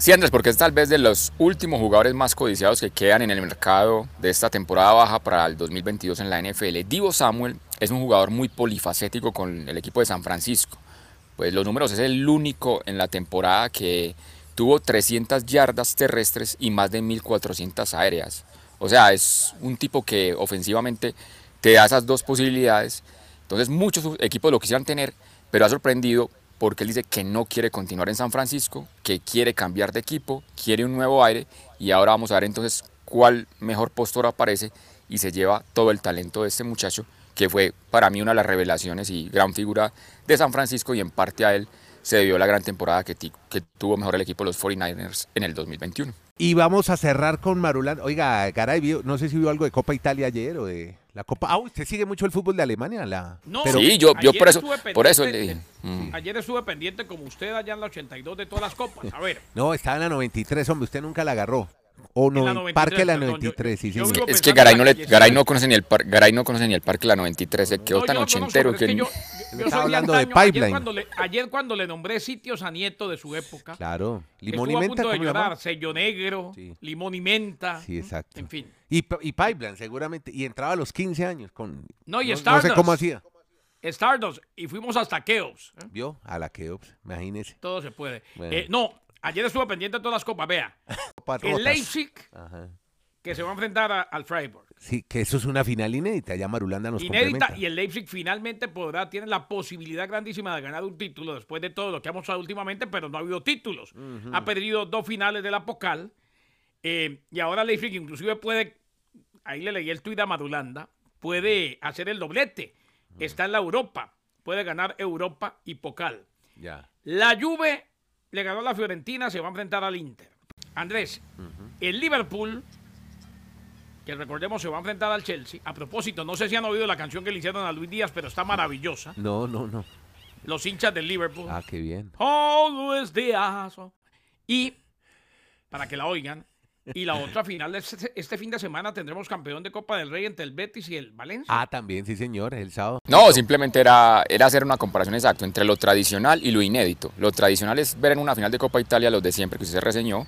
Sí, 0.00 0.12
Andrés, 0.12 0.30
porque 0.30 0.50
es 0.50 0.56
tal 0.56 0.70
vez 0.70 0.88
de 0.88 0.96
los 0.96 1.32
últimos 1.38 1.80
jugadores 1.80 2.14
más 2.14 2.36
codiciados 2.36 2.78
que 2.78 2.90
quedan 2.90 3.20
en 3.22 3.32
el 3.32 3.40
mercado 3.42 4.06
de 4.20 4.30
esta 4.30 4.48
temporada 4.48 4.92
baja 4.92 5.18
para 5.18 5.44
el 5.44 5.56
2022 5.56 6.20
en 6.20 6.30
la 6.30 6.40
NFL. 6.40 6.84
Divo 6.88 7.12
Samuel 7.12 7.56
es 7.80 7.90
un 7.90 7.98
jugador 7.98 8.30
muy 8.30 8.48
polifacético 8.48 9.32
con 9.32 9.68
el 9.68 9.76
equipo 9.76 9.98
de 9.98 10.06
San 10.06 10.22
Francisco. 10.22 10.78
Pues 11.36 11.52
los 11.52 11.64
números 11.64 11.90
es 11.90 11.98
el 11.98 12.28
único 12.28 12.80
en 12.86 12.96
la 12.96 13.08
temporada 13.08 13.70
que 13.70 14.14
tuvo 14.54 14.78
300 14.78 15.44
yardas 15.44 15.96
terrestres 15.96 16.56
y 16.60 16.70
más 16.70 16.92
de 16.92 17.02
1400 17.02 17.92
aéreas. 17.94 18.44
O 18.78 18.88
sea, 18.88 19.12
es 19.12 19.52
un 19.62 19.76
tipo 19.76 20.04
que 20.04 20.32
ofensivamente 20.32 21.12
te 21.60 21.72
da 21.72 21.86
esas 21.86 22.06
dos 22.06 22.22
posibilidades. 22.22 23.02
Entonces 23.42 23.68
muchos 23.68 24.14
equipos 24.20 24.52
lo 24.52 24.60
quisieran 24.60 24.84
tener, 24.84 25.12
pero 25.50 25.66
ha 25.66 25.68
sorprendido 25.68 26.30
porque 26.58 26.84
él 26.84 26.88
dice 26.88 27.04
que 27.04 27.24
no 27.24 27.44
quiere 27.44 27.70
continuar 27.70 28.08
en 28.08 28.16
San 28.16 28.30
Francisco, 28.30 28.86
que 29.02 29.20
quiere 29.20 29.54
cambiar 29.54 29.92
de 29.92 30.00
equipo, 30.00 30.42
quiere 30.62 30.84
un 30.84 30.96
nuevo 30.96 31.24
aire 31.24 31.46
y 31.78 31.92
ahora 31.92 32.12
vamos 32.12 32.30
a 32.30 32.34
ver 32.34 32.44
entonces 32.44 32.84
cuál 33.04 33.46
mejor 33.60 33.90
postor 33.90 34.26
aparece 34.26 34.72
y 35.08 35.18
se 35.18 35.32
lleva 35.32 35.64
todo 35.72 35.90
el 35.90 36.00
talento 36.00 36.42
de 36.42 36.48
este 36.48 36.64
muchacho 36.64 37.06
que 37.34 37.48
fue 37.48 37.72
para 37.90 38.10
mí 38.10 38.20
una 38.20 38.32
de 38.32 38.36
las 38.36 38.46
revelaciones 38.46 39.10
y 39.10 39.28
gran 39.28 39.54
figura 39.54 39.92
de 40.26 40.36
San 40.36 40.52
Francisco 40.52 40.92
y 40.94 41.00
en 41.00 41.10
parte 41.10 41.44
a 41.44 41.54
él 41.54 41.68
se 42.02 42.16
debió 42.16 42.36
la 42.36 42.46
gran 42.46 42.62
temporada 42.62 43.04
que, 43.04 43.14
tuvo 43.78 43.96
mejor 43.96 44.16
el 44.16 44.22
equipo 44.22 44.42
de 44.42 44.48
los 44.48 44.62
49ers 44.62 45.28
en 45.34 45.42
el 45.44 45.54
2021. 45.54 46.12
Y 46.38 46.54
vamos 46.54 46.90
a 46.90 46.96
cerrar 46.96 47.40
con 47.40 47.60
Marulanda. 47.60 48.02
Oiga, 48.02 48.50
Garay, 48.50 49.00
no 49.04 49.18
sé 49.18 49.28
si 49.28 49.36
vio 49.36 49.50
algo 49.50 49.64
de 49.64 49.70
Copa 49.70 49.94
Italia 49.94 50.26
ayer 50.26 50.56
o 50.58 50.64
de 50.64 50.96
la 51.18 51.24
Copa. 51.24 51.48
Ah, 51.50 51.58
usted 51.58 51.84
sigue 51.84 52.06
mucho 52.06 52.24
el 52.24 52.30
fútbol 52.32 52.56
de 52.56 52.62
Alemania. 52.62 53.04
La... 53.04 53.38
No, 53.44 53.62
Pero- 53.64 53.78
Sí, 53.80 53.98
yo- 53.98 54.12
yo 54.20 54.30
ayer 54.30 54.38
por 54.38 54.48
eso- 54.48 54.58
estuve 54.74 54.94
por 54.94 55.06
eso 55.06 55.22
pendiente 55.24 55.46
le 55.48 55.54
dije, 55.54 55.66
de- 55.82 55.88
mm. 56.10 56.14
Ayer 56.14 56.36
estuve 56.36 56.62
pendiente 56.62 57.06
como 57.06 57.24
usted 57.24 57.52
allá 57.54 57.74
en 57.74 57.80
la 57.80 57.86
82 57.86 58.36
de 58.38 58.46
todas 58.46 58.62
las 58.62 58.74
copas. 58.74 59.12
A 59.12 59.20
ver. 59.20 59.40
No, 59.54 59.74
estaba 59.74 59.96
en 59.96 60.02
la 60.02 60.08
93, 60.08 60.68
hombre. 60.68 60.84
Usted 60.84 61.02
nunca 61.02 61.24
la 61.24 61.32
agarró. 61.32 61.68
O 62.14 62.30
no, 62.30 62.38
En 62.40 62.44
la 62.44 62.50
en 62.52 62.54
93, 62.56 62.74
Parque 62.74 63.04
la 63.04 63.12
perdón, 63.14 63.28
yo- 63.28 63.48
93, 63.50 63.80
sí, 63.80 63.90
yo 63.92 64.04
señor. 64.04 64.14
vivo 64.14 64.26
Es 64.28 64.40
que 64.40 64.52
Garay 64.52 64.76
no, 64.76 64.84
la 64.84 64.92
le, 64.92 65.04
Garay 65.06 65.30
no 65.32 65.44
conoce 65.44 65.66
ni 65.66 65.74
el 65.74 65.82
par- 65.82 66.04
Garay 66.04 66.32
no 66.32 66.44
conoce 66.44 66.66
ni 66.68 66.74
el 66.74 66.80
Parque 66.80 67.02
de 67.02 67.08
la 67.08 67.16
93, 67.16 67.68
se 67.68 67.78
quedó 67.80 67.98
No, 68.00 68.04
tan 68.04 68.14
yo 68.16 68.20
lo 68.20 68.26
conozco, 68.26 68.38
ochentero 68.46 68.72
pero 68.72 68.84
es 68.84 68.90
que... 68.90 68.96
yo, 68.96 69.08
yo 69.56 69.64
Estaba 69.64 69.82
hablando 69.84 70.12
de. 70.12 70.18
Ayer 70.20 70.34
Pipeline. 70.34 70.70
cuando, 70.70 70.92
le, 70.92 71.06
ayer 71.16 71.48
cuando 71.50 71.76
le 71.76 71.86
nombré 71.86 72.20
sitios 72.20 72.62
a 72.62 72.70
Nieto 72.70 73.08
de 73.08 73.16
su 73.16 73.34
época, 73.36 73.76
Claro. 73.76 74.24
Limón 74.40 74.68
estuvo 74.68 74.70
y 74.70 74.74
a 74.76 74.80
menta, 74.80 74.88
punto 75.02 75.08
de 75.08 75.14
¿cómo 75.16 75.22
le 75.24 75.28
llorar. 75.28 75.56
Sello 75.56 75.92
negro, 75.92 76.52
Sí. 76.54 76.74
limón 76.80 77.14
y 77.14 77.20
menta. 77.20 77.80
Sí, 77.80 77.98
exacto. 77.98 78.38
En 78.38 78.48
fin. 78.48 78.70
Y, 78.90 79.02
Pipeline, 79.02 79.76
seguramente. 79.76 80.30
Y 80.34 80.44
entraba 80.44 80.72
a 80.72 80.76
los 80.76 80.92
15 80.92 81.24
años 81.26 81.52
con... 81.52 81.86
No, 82.06 82.22
y 82.22 82.26
no, 82.26 82.30
no 82.32 82.36
sé 82.36 82.40
Stardust. 82.40 82.74
cómo 82.74 82.92
hacía. 82.92 83.22
Stardust. 83.82 84.42
Y 84.56 84.66
fuimos 84.66 84.96
hasta 84.96 85.22
Keops. 85.22 85.72
¿eh? 85.82 85.86
¿Vio? 85.90 86.18
A 86.24 86.38
la 86.38 86.48
que, 86.48 86.70
ups, 86.72 86.96
imagínese. 87.04 87.56
Todo 87.60 87.80
se 87.82 87.90
puede. 87.90 88.22
Bueno. 88.34 88.52
Eh, 88.56 88.66
no, 88.68 88.92
ayer 89.22 89.44
estuve 89.46 89.66
pendiente 89.66 89.98
de 89.98 90.02
todas 90.02 90.16
las 90.16 90.24
copas. 90.24 90.48
Vea, 90.48 90.76
el. 91.42 91.62
Leipzig 91.64 92.12
Ajá. 92.32 92.68
que 93.22 93.34
se 93.34 93.42
va 93.42 93.50
a 93.50 93.52
enfrentar 93.52 93.92
a- 93.92 94.02
al 94.02 94.24
Freiburg. 94.24 94.66
Sí, 94.78 95.02
que 95.02 95.20
eso 95.20 95.36
es 95.36 95.44
una 95.44 95.64
final 95.64 95.94
inédita. 95.94 96.36
Ya 96.36 96.48
Marulanda 96.48 96.90
nos 96.90 97.02
Inédita 97.02 97.56
y 97.56 97.64
el 97.64 97.74
Leipzig 97.74 98.06
finalmente 98.06 98.68
podrá, 98.68 99.10
tiene 99.10 99.26
la 99.26 99.48
posibilidad 99.48 100.08
grandísima 100.08 100.54
de 100.54 100.62
ganar 100.62 100.84
un 100.84 100.96
título 100.96 101.34
después 101.34 101.60
de 101.60 101.70
todo 101.70 101.90
lo 101.90 102.00
que 102.00 102.08
ha 102.08 102.12
mostrado 102.12 102.40
últimamente, 102.40 102.86
pero 102.86 103.08
no 103.08 103.18
ha 103.18 103.20
habido 103.20 103.42
títulos. 103.42 103.92
Ha 104.32 104.44
perdido 104.44 104.86
dos 104.86 105.06
finales 105.06 105.42
de 105.42 105.50
la 105.50 105.64
Pocal 105.64 106.12
eh, 106.82 107.22
y 107.30 107.40
ahora 107.40 107.64
Leipzig 107.64 107.94
inclusive 107.94 108.36
puede, 108.36 108.76
ahí 109.44 109.62
le 109.62 109.72
leí 109.72 109.90
el 109.90 110.02
tuit 110.02 110.18
a 110.20 110.26
Madulanda, 110.26 110.88
puede 111.20 111.78
hacer 111.80 112.08
el 112.08 112.18
doblete. 112.18 112.74
Está 113.18 113.46
en 113.46 113.52
la 113.52 113.58
Europa, 113.58 114.14
puede 114.44 114.62
ganar 114.62 114.94
Europa 114.98 115.58
y 115.64 115.76
Pocal. 115.76 116.24
Ya. 116.56 116.88
La 117.04 117.36
Juve 117.40 117.86
le 118.30 118.42
ganó 118.42 118.60
a 118.60 118.62
la 118.62 118.74
Fiorentina, 118.74 119.30
se 119.30 119.40
va 119.40 119.46
a 119.46 119.50
enfrentar 119.50 119.82
al 119.82 119.96
Inter. 119.96 120.28
Andrés, 120.74 121.20
el 121.80 121.98
Liverpool, 121.98 122.62
que 124.08 124.14
recordemos 124.14 124.62
se 124.62 124.68
va 124.68 124.76
a 124.76 124.78
enfrentar 124.78 125.12
al 125.12 125.22
Chelsea. 125.22 125.60
A 125.66 125.74
propósito, 125.74 126.24
no 126.24 126.34
sé 126.34 126.48
si 126.48 126.56
han 126.56 126.64
oído 126.64 126.86
la 126.86 126.96
canción 126.96 127.22
que 127.22 127.30
le 127.30 127.40
hicieron 127.40 127.66
a 127.66 127.72
Luis 127.72 127.90
Díaz, 127.90 128.10
pero 128.10 128.28
está 128.28 128.42
maravillosa. 128.42 129.12
No, 129.18 129.46
no, 129.46 129.66
no. 129.66 129.84
Los 130.44 130.64
hinchas 130.64 130.94
del 130.94 131.06
Liverpool. 131.06 131.46
Ah, 131.50 131.60
qué 131.68 131.78
bien. 131.78 132.10
Oh, 132.16 132.70
Luis 132.72 133.12
Díaz. 133.12 133.76
Y, 134.46 134.72
para 135.68 135.86
que 135.86 135.98
la 135.98 136.06
oigan, 136.06 136.46
y 136.94 137.04
la 137.04 137.16
otra 137.16 137.44
final 137.44 137.70
de 137.70 137.80
este, 137.80 138.10
este 138.16 138.38
fin 138.38 138.50
de 138.50 138.58
semana 138.58 138.94
tendremos 138.94 139.28
campeón 139.28 139.62
de 139.62 139.70
Copa 139.70 139.98
del 139.98 140.08
Rey 140.08 140.24
entre 140.24 140.46
el 140.46 140.52
Betis 140.52 140.88
y 140.88 140.96
el 140.96 141.10
Valencia. 141.10 141.44
Ah, 141.46 141.66
también, 141.66 142.06
sí, 142.06 142.16
señor. 142.16 142.54
El 142.54 142.72
sábado. 142.72 143.00
No, 143.08 143.30
simplemente 143.30 143.78
era, 143.78 144.24
era 144.26 144.46
hacer 144.46 144.64
una 144.64 144.78
comparación 144.78 145.16
exacta 145.16 145.44
entre 145.44 145.66
lo 145.66 145.76
tradicional 145.76 146.42
y 146.42 146.50
lo 146.50 146.62
inédito. 146.62 147.12
Lo 147.18 147.30
tradicional 147.30 147.78
es 147.78 148.00
ver 148.00 148.12
en 148.12 148.20
una 148.20 148.34
final 148.34 148.50
de 148.50 148.56
Copa 148.56 148.80
Italia 148.80 149.10
los 149.10 149.22
de 149.22 149.32
siempre 149.32 149.58
que 149.58 149.66
usted 149.66 149.80
reseñó. 149.80 150.26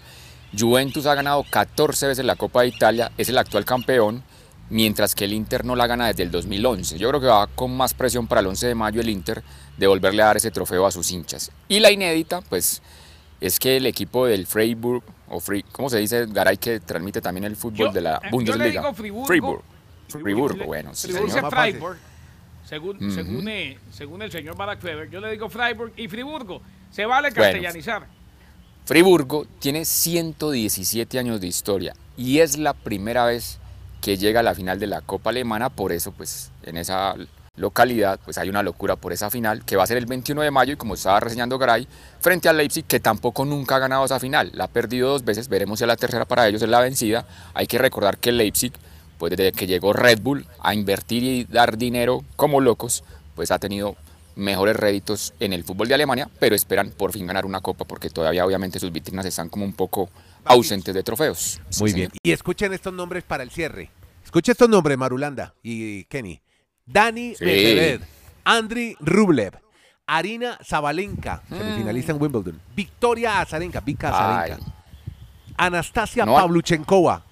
Juventus 0.58 1.06
ha 1.06 1.14
ganado 1.14 1.44
14 1.48 2.08
veces 2.08 2.24
la 2.24 2.36
Copa 2.36 2.62
de 2.62 2.68
Italia, 2.68 3.12
es 3.16 3.28
el 3.28 3.38
actual 3.38 3.64
campeón, 3.64 4.22
mientras 4.68 5.14
que 5.14 5.24
el 5.24 5.32
Inter 5.32 5.64
no 5.64 5.76
la 5.76 5.86
gana 5.86 6.06
desde 6.08 6.22
el 6.24 6.30
2011. 6.30 6.98
Yo 6.98 7.08
creo 7.08 7.20
que 7.20 7.26
va 7.26 7.46
con 7.48 7.76
más 7.76 7.94
presión 7.94 8.26
para 8.26 8.40
el 8.40 8.46
11 8.48 8.68
de 8.68 8.74
mayo 8.74 9.00
el 9.00 9.08
Inter 9.08 9.42
de 9.76 9.86
volverle 9.86 10.22
a 10.22 10.26
dar 10.26 10.36
ese 10.36 10.50
trofeo 10.50 10.86
a 10.86 10.90
sus 10.90 11.10
hinchas. 11.10 11.50
Y 11.68 11.80
la 11.80 11.90
inédita, 11.90 12.40
pues, 12.42 12.82
es 13.40 13.58
que 13.58 13.76
el 13.78 13.86
equipo 13.86 14.26
del 14.26 14.46
Freiburg, 14.46 15.02
o 15.28 15.40
Frei- 15.40 15.64
¿cómo 15.72 15.88
se 15.88 15.98
dice, 15.98 16.26
Garay, 16.28 16.56
que 16.58 16.80
transmite 16.80 17.20
también 17.20 17.44
el 17.44 17.56
fútbol 17.56 17.88
Yo- 17.88 17.92
de 17.92 18.00
la 18.00 18.14
eh, 18.16 18.18
yo 18.22 18.24
le 18.26 18.30
Bundesliga? 18.30 18.80
digo 18.82 18.94
Friburgo. 18.94 19.62
Friburgo. 20.08 20.64
Bueno, 20.66 20.94
sí, 20.94 21.12
Se 21.12 21.18
señor. 21.28 21.50
Freiburg. 21.50 21.98
Según, 22.66 23.10
según, 23.12 23.48
eh, 23.48 23.78
según 23.90 24.22
el 24.22 24.30
señor 24.30 24.56
Barack 24.56 24.80
Feber, 24.80 25.10
yo 25.10 25.20
le 25.20 25.30
digo 25.32 25.48
Freiburg 25.48 25.92
y 25.96 26.06
Friburgo. 26.08 26.60
Se 26.90 27.04
vale 27.06 27.30
Bueno. 27.30 27.68
Friburgo 28.90 29.46
tiene 29.60 29.84
117 29.84 31.16
años 31.20 31.40
de 31.40 31.46
historia 31.46 31.94
y 32.16 32.40
es 32.40 32.58
la 32.58 32.72
primera 32.74 33.24
vez 33.24 33.58
que 34.00 34.16
llega 34.16 34.40
a 34.40 34.42
la 34.42 34.52
final 34.52 34.80
de 34.80 34.88
la 34.88 35.00
Copa 35.00 35.30
Alemana, 35.30 35.68
por 35.68 35.92
eso 35.92 36.10
pues 36.10 36.50
en 36.64 36.76
esa 36.76 37.14
localidad, 37.54 38.18
pues 38.24 38.36
hay 38.36 38.48
una 38.48 38.64
locura 38.64 38.96
por 38.96 39.12
esa 39.12 39.30
final, 39.30 39.64
que 39.64 39.76
va 39.76 39.84
a 39.84 39.86
ser 39.86 39.96
el 39.96 40.06
21 40.06 40.42
de 40.42 40.50
mayo 40.50 40.72
y 40.72 40.76
como 40.76 40.94
estaba 40.94 41.20
reseñando 41.20 41.56
Garay, 41.56 41.86
frente 42.18 42.48
al 42.48 42.56
Leipzig, 42.56 42.84
que 42.84 42.98
tampoco 42.98 43.44
nunca 43.44 43.76
ha 43.76 43.78
ganado 43.78 44.04
esa 44.04 44.18
final, 44.18 44.50
la 44.54 44.64
ha 44.64 44.68
perdido 44.68 45.10
dos 45.10 45.24
veces, 45.24 45.46
veremos 45.46 45.78
si 45.78 45.86
la 45.86 45.94
tercera 45.94 46.24
para 46.24 46.48
ellos 46.48 46.60
es 46.60 46.68
la 46.68 46.80
vencida. 46.80 47.28
Hay 47.54 47.68
que 47.68 47.78
recordar 47.78 48.18
que 48.18 48.32
Leipzig, 48.32 48.72
pues 49.18 49.30
desde 49.30 49.52
que 49.52 49.68
llegó 49.68 49.92
Red 49.92 50.20
Bull 50.20 50.46
a 50.58 50.74
invertir 50.74 51.22
y 51.22 51.44
dar 51.44 51.78
dinero 51.78 52.24
como 52.34 52.60
locos, 52.60 53.04
pues 53.36 53.52
ha 53.52 53.60
tenido 53.60 53.94
mejores 54.36 54.76
réditos 54.76 55.34
en 55.40 55.52
el 55.52 55.64
fútbol 55.64 55.88
de 55.88 55.94
Alemania, 55.94 56.28
pero 56.38 56.54
esperan 56.54 56.90
por 56.90 57.12
fin 57.12 57.26
ganar 57.26 57.44
una 57.46 57.60
copa 57.60 57.84
porque 57.84 58.10
todavía 58.10 58.44
obviamente 58.46 58.78
sus 58.78 58.92
vitrinas 58.92 59.26
están 59.26 59.48
como 59.48 59.64
un 59.64 59.72
poco 59.72 60.08
ausentes 60.44 60.94
de 60.94 61.02
trofeos. 61.02 61.60
Sí, 61.68 61.80
Muy 61.80 61.90
señor. 61.90 62.10
bien. 62.10 62.20
Y 62.22 62.32
escuchen 62.32 62.72
estos 62.72 62.92
nombres 62.92 63.24
para 63.24 63.42
el 63.42 63.50
cierre. 63.50 63.90
Escuchen 64.24 64.52
estos 64.52 64.68
nombres, 64.68 64.96
Marulanda 64.96 65.54
y 65.62 66.04
Kenny. 66.04 66.40
Dani 66.86 67.34
Sí. 67.34 67.44
Medvedev, 67.44 68.02
Andriy 68.44 68.96
Rublev, 69.00 69.54
Arina 70.06 70.58
Zabalenka, 70.64 71.42
semifinalista 71.48 72.12
en 72.12 72.20
Wimbledon, 72.22 72.60
Victoria 72.74 73.40
Azarenka, 73.40 73.80
Vika 73.80 74.08
Azarenka, 74.08 74.56
Mm. 74.64 74.66
Ay. 74.66 74.72
Anastasia 75.56 76.24
No 76.24 76.34
Pavluchenkova. 76.34 77.24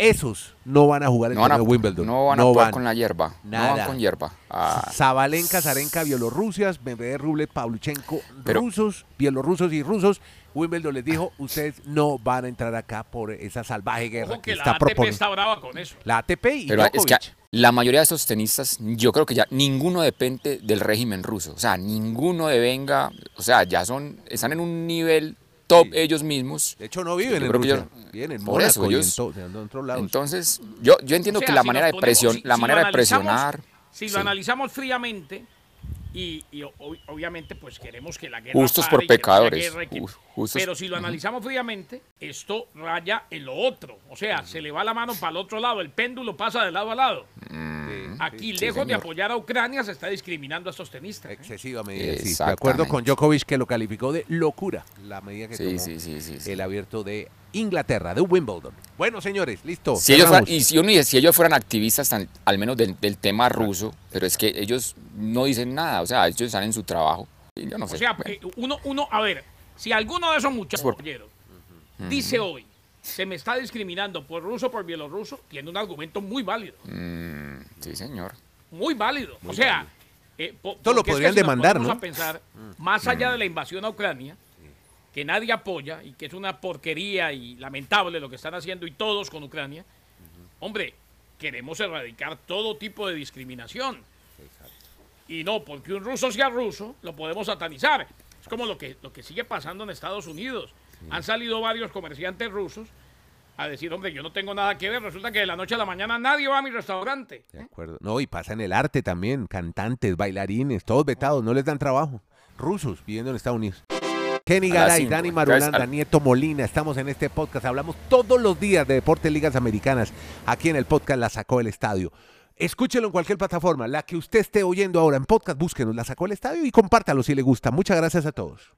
Esos 0.00 0.54
no 0.64 0.86
van 0.86 1.02
a 1.02 1.08
jugar 1.08 1.32
el 1.32 1.36
No 1.36 1.42
torneo 1.42 1.58
de 1.58 1.62
Wimbledon. 1.70 2.06
no 2.06 2.26
van 2.26 2.40
a 2.40 2.42
jugar 2.44 2.70
con 2.70 2.84
la 2.84 2.94
hierba. 2.94 3.34
No 3.44 3.50
Nada. 3.50 3.74
van 3.76 3.86
con 3.86 3.98
hierba. 3.98 4.32
Ah, 4.48 4.88
Zabalenka, 4.92 5.60
Zarenka, 5.60 6.02
Bielorrusias, 6.04 6.80
Medvedev, 6.82 7.20
Rublev, 7.20 7.48
Pavluchenko, 7.48 8.20
Pero- 8.44 8.60
rusos, 8.60 9.04
bielorrusos 9.18 9.72
y 9.72 9.82
rusos. 9.82 10.20
Wimbledon 10.54 10.94
les 10.94 11.04
dijo, 11.04 11.32
ustedes 11.38 11.80
no 11.86 12.18
van 12.18 12.44
a 12.44 12.48
entrar 12.48 12.74
acá 12.74 13.04
por 13.04 13.30
esa 13.30 13.62
salvaje 13.62 14.08
guerra 14.08 14.32
Ojo 14.32 14.42
que, 14.42 14.50
que 14.50 14.56
la 14.56 14.62
está 14.62 14.70
ATP 14.72 14.78
proponiendo. 14.80 15.12
está 15.14 15.28
brava 15.28 15.60
con 15.60 15.78
eso. 15.78 15.94
La 16.04 16.18
ATP 16.18 16.46
y 16.46 16.66
pero 16.66 16.84
es 16.92 17.06
que 17.06 17.14
la 17.52 17.70
mayoría 17.70 18.00
de 18.00 18.04
esos 18.04 18.26
tenistas, 18.26 18.78
yo 18.80 19.12
creo 19.12 19.26
que 19.26 19.34
ya 19.34 19.46
ninguno 19.50 20.00
depende 20.02 20.58
del 20.62 20.80
régimen 20.80 21.22
ruso. 21.22 21.52
O 21.54 21.58
sea, 21.58 21.76
ninguno 21.76 22.48
devenga, 22.48 23.12
o 23.36 23.42
sea, 23.42 23.62
ya 23.62 23.84
son, 23.84 24.20
están 24.28 24.50
en 24.52 24.58
un 24.60 24.88
nivel 24.88 25.36
top 25.70 25.86
Sí. 25.86 25.90
ellos 25.98 26.22
mismos. 26.22 26.76
De 26.78 26.86
hecho, 26.86 27.02
no 27.04 27.16
viven 27.16 27.40
Yo 27.40 27.46
en 27.46 27.52
Rusia. 27.52 27.74
ellos- 27.74 28.12
viven 28.12 28.32
en 28.32 28.44
por 28.44 28.60
eso, 28.62 28.84
ellos- 28.84 29.18
en, 29.18 29.32
to- 29.32 29.40
en 29.40 29.56
otros 29.56 29.86
lados. 29.86 30.02
Entonces, 30.02 30.60
yo, 30.82 30.96
yo 31.04 31.16
entiendo 31.16 31.38
O 31.38 31.40
sea, 31.40 31.46
que 31.46 31.52
la 31.52 31.62
si 31.62 31.66
manera 31.66 31.86
de 31.86 31.94
presión, 31.94 32.34
si- 32.34 32.42
la 32.44 32.56
si 32.56 32.60
manera 32.60 32.84
de 32.84 32.92
presionar. 32.92 33.60
Si 33.92 34.08
sí. 34.08 34.14
lo 34.14 34.20
analizamos 34.20 34.70
fríamente, 34.72 35.44
y, 36.12 36.44
y 36.50 36.62
obviamente 37.06 37.54
pues 37.54 37.78
queremos 37.78 38.18
que 38.18 38.28
la 38.28 38.40
guerra 38.40 38.58
Justos 38.60 38.86
pare 38.86 38.96
por 38.96 39.06
pecadores, 39.06 39.70
que- 39.90 40.00
justos- 40.34 40.52
pero 40.60 40.74
si 40.74 40.88
lo 40.88 40.96
analizamos 40.96 41.44
fríamente, 41.44 42.02
esto 42.18 42.66
raya 42.74 43.24
en 43.30 43.44
lo 43.44 43.54
otro. 43.54 43.98
O 44.10 44.16
sea, 44.16 44.44
se 44.44 44.60
le 44.60 44.70
va 44.70 44.82
la 44.84 44.92
mano 44.94 45.14
para 45.14 45.30
el 45.30 45.36
otro 45.36 45.60
lado, 45.60 45.80
el 45.80 45.90
péndulo 45.90 46.36
pasa 46.36 46.64
de 46.64 46.72
lado 46.72 46.90
a 46.90 46.94
lado. 46.94 47.26
Aquí, 48.18 48.52
sí, 48.56 48.66
lejos 48.66 48.86
de 48.86 48.94
apoyar 48.94 49.30
a 49.30 49.36
Ucrania, 49.36 49.82
se 49.82 49.92
está 49.92 50.08
discriminando 50.08 50.68
a 50.68 50.72
estos 50.72 50.90
tenistas. 50.90 51.30
¿eh? 51.30 51.34
Excesiva 51.34 51.82
medida, 51.82 52.16
sí. 52.18 52.34
De 52.44 52.52
acuerdo 52.52 52.86
con. 52.86 53.02
Djokovic, 53.04 53.44
que 53.44 53.56
lo 53.56 53.66
calificó 53.66 54.12
de 54.12 54.24
locura 54.28 54.84
la 55.04 55.20
medida 55.22 55.48
que 55.48 55.56
Sí, 55.56 55.64
tomó 55.64 55.78
sí, 55.78 55.98
sí, 56.00 56.20
sí, 56.20 56.38
sí. 56.40 56.50
el 56.52 56.60
abierto 56.60 57.02
de 57.02 57.28
Inglaterra, 57.52 58.14
de 58.14 58.20
Wimbledon. 58.20 58.72
Bueno, 58.96 59.20
señores, 59.20 59.60
listo. 59.64 59.96
Si 59.96 60.14
ellos, 60.14 60.30
y 60.46 60.60
si, 60.62 60.78
uno 60.78 60.88
dice, 60.88 61.04
si 61.04 61.16
ellos 61.18 61.34
fueran 61.34 61.52
activistas, 61.54 62.08
tan- 62.08 62.28
al 62.44 62.58
menos 62.58 62.76
del, 62.76 62.98
del 63.00 63.16
tema 63.16 63.48
ruso, 63.48 63.94
pero 64.12 64.26
es 64.26 64.36
que 64.38 64.48
ellos 64.56 64.94
no 65.16 65.44
dicen 65.44 65.74
nada, 65.74 66.02
o 66.02 66.06
sea, 66.06 66.26
ellos 66.28 66.42
están 66.42 66.62
en 66.64 66.72
su 66.72 66.82
trabajo. 66.82 67.26
Y 67.56 67.68
yo 67.68 67.78
no 67.78 67.88
sé. 67.88 67.96
O 67.96 67.98
sea, 67.98 68.16
eh, 68.26 68.40
uno, 68.56 68.78
uno, 68.84 69.08
a 69.10 69.20
ver, 69.20 69.42
si 69.76 69.90
alguno 69.92 70.30
de 70.32 70.38
esos 70.38 70.52
muchachos 70.52 70.82
Por- 70.82 70.96
dice 72.08 72.38
hoy, 72.38 72.64
se 73.02 73.24
me 73.26 73.34
está 73.34 73.56
discriminando 73.56 74.24
por 74.26 74.42
ruso 74.42 74.66
o 74.66 74.70
por 74.70 74.84
bielorruso, 74.84 75.40
tiene 75.48 75.70
un 75.70 75.76
argumento 75.76 76.20
muy 76.20 76.42
válido. 76.42 76.76
Mm, 76.84 77.56
sí, 77.80 77.96
señor. 77.96 78.32
Muy 78.70 78.94
válido. 78.94 79.36
o 79.46 79.52
sea, 79.52 79.86
eh, 80.38 80.54
po- 80.60 80.72
Esto 80.72 80.92
lo 80.92 80.96
porque 80.98 81.00
es 81.00 81.04
que 81.04 81.12
podrían 81.12 81.32
si 81.32 81.36
demandar, 81.40 81.80
¿no? 81.80 81.88
Mm. 81.88 81.90
a 81.92 82.00
pensar, 82.00 82.40
más 82.78 83.06
allá 83.06 83.32
de 83.32 83.38
la 83.38 83.44
invasión 83.44 83.84
a 83.84 83.88
Ucrania, 83.88 84.36
que 85.12 85.24
nadie 85.24 85.52
apoya 85.52 86.02
y 86.02 86.12
que 86.12 86.26
es 86.26 86.34
una 86.34 86.60
porquería 86.60 87.32
y 87.32 87.56
lamentable 87.56 88.20
lo 88.20 88.28
que 88.28 88.36
están 88.36 88.54
haciendo 88.54 88.86
y 88.86 88.92
todos 88.92 89.30
con 89.30 89.42
Ucrania, 89.42 89.84
hombre, 90.60 90.94
queremos 91.38 91.80
erradicar 91.80 92.36
todo 92.36 92.76
tipo 92.76 93.08
de 93.08 93.14
discriminación. 93.14 94.02
Y 95.26 95.44
no, 95.44 95.64
porque 95.64 95.94
un 95.94 96.04
ruso 96.04 96.30
sea 96.30 96.48
ruso, 96.48 96.96
lo 97.02 97.14
podemos 97.14 97.46
satanizar. 97.46 98.06
Es 98.40 98.48
como 98.48 98.66
lo 98.66 98.76
que, 98.76 98.96
lo 99.02 99.12
que 99.12 99.22
sigue 99.22 99.44
pasando 99.44 99.84
en 99.84 99.90
Estados 99.90 100.26
Unidos. 100.26 100.72
Han 101.08 101.22
salido 101.22 101.60
varios 101.60 101.90
comerciantes 101.92 102.50
rusos 102.50 102.88
a 103.56 103.68
decir, 103.68 103.92
hombre, 103.92 104.12
yo 104.12 104.22
no 104.22 104.32
tengo 104.32 104.54
nada 104.54 104.76
que 104.76 104.90
ver. 104.90 105.02
Resulta 105.02 105.30
que 105.30 105.40
de 105.40 105.46
la 105.46 105.56
noche 105.56 105.74
a 105.74 105.78
la 105.78 105.86
mañana 105.86 106.18
nadie 106.18 106.48
va 106.48 106.58
a 106.58 106.62
mi 106.62 106.70
restaurante. 106.70 107.44
De 107.52 107.62
acuerdo. 107.62 107.98
No, 108.00 108.20
y 108.20 108.26
pasa 108.26 108.52
en 108.52 108.60
el 108.60 108.72
arte 108.72 109.02
también. 109.02 109.46
Cantantes, 109.46 110.16
bailarines, 110.16 110.84
todos 110.84 111.04
vetados, 111.04 111.44
no 111.44 111.54
les 111.54 111.64
dan 111.64 111.78
trabajo. 111.78 112.22
Rusos 112.58 113.04
viviendo 113.06 113.30
en 113.30 113.36
Estados 113.36 113.56
Unidos. 113.56 113.84
Kenny 114.50 114.68
Garay. 114.68 115.06
Dani 115.06 115.30
Marulanda, 115.30 115.86
Nieto 115.86 116.18
Molina, 116.18 116.64
estamos 116.64 116.96
en 116.96 117.08
este 117.08 117.30
podcast. 117.30 117.66
Hablamos 117.66 117.94
todos 118.08 118.42
los 118.42 118.58
días 118.58 118.84
de 118.84 118.94
deportes 118.94 119.30
ligas 119.30 119.54
americanas. 119.54 120.12
Aquí 120.44 120.68
en 120.68 120.74
el 120.74 120.86
podcast 120.86 121.20
La 121.20 121.28
Sacó 121.28 121.60
el 121.60 121.68
Estadio. 121.68 122.12
Escúchelo 122.56 123.06
en 123.06 123.12
cualquier 123.12 123.38
plataforma. 123.38 123.86
La 123.86 124.02
que 124.02 124.16
usted 124.16 124.40
esté 124.40 124.64
oyendo 124.64 124.98
ahora 124.98 125.18
en 125.18 125.24
podcast, 125.24 125.56
búsquenos, 125.56 125.94
La 125.94 126.02
Sacó 126.02 126.26
el 126.26 126.32
Estadio 126.32 126.64
y 126.64 126.72
compártalo 126.72 127.22
si 127.22 127.36
le 127.36 127.42
gusta. 127.42 127.70
Muchas 127.70 127.96
gracias 127.96 128.26
a 128.26 128.32
todos. 128.32 128.72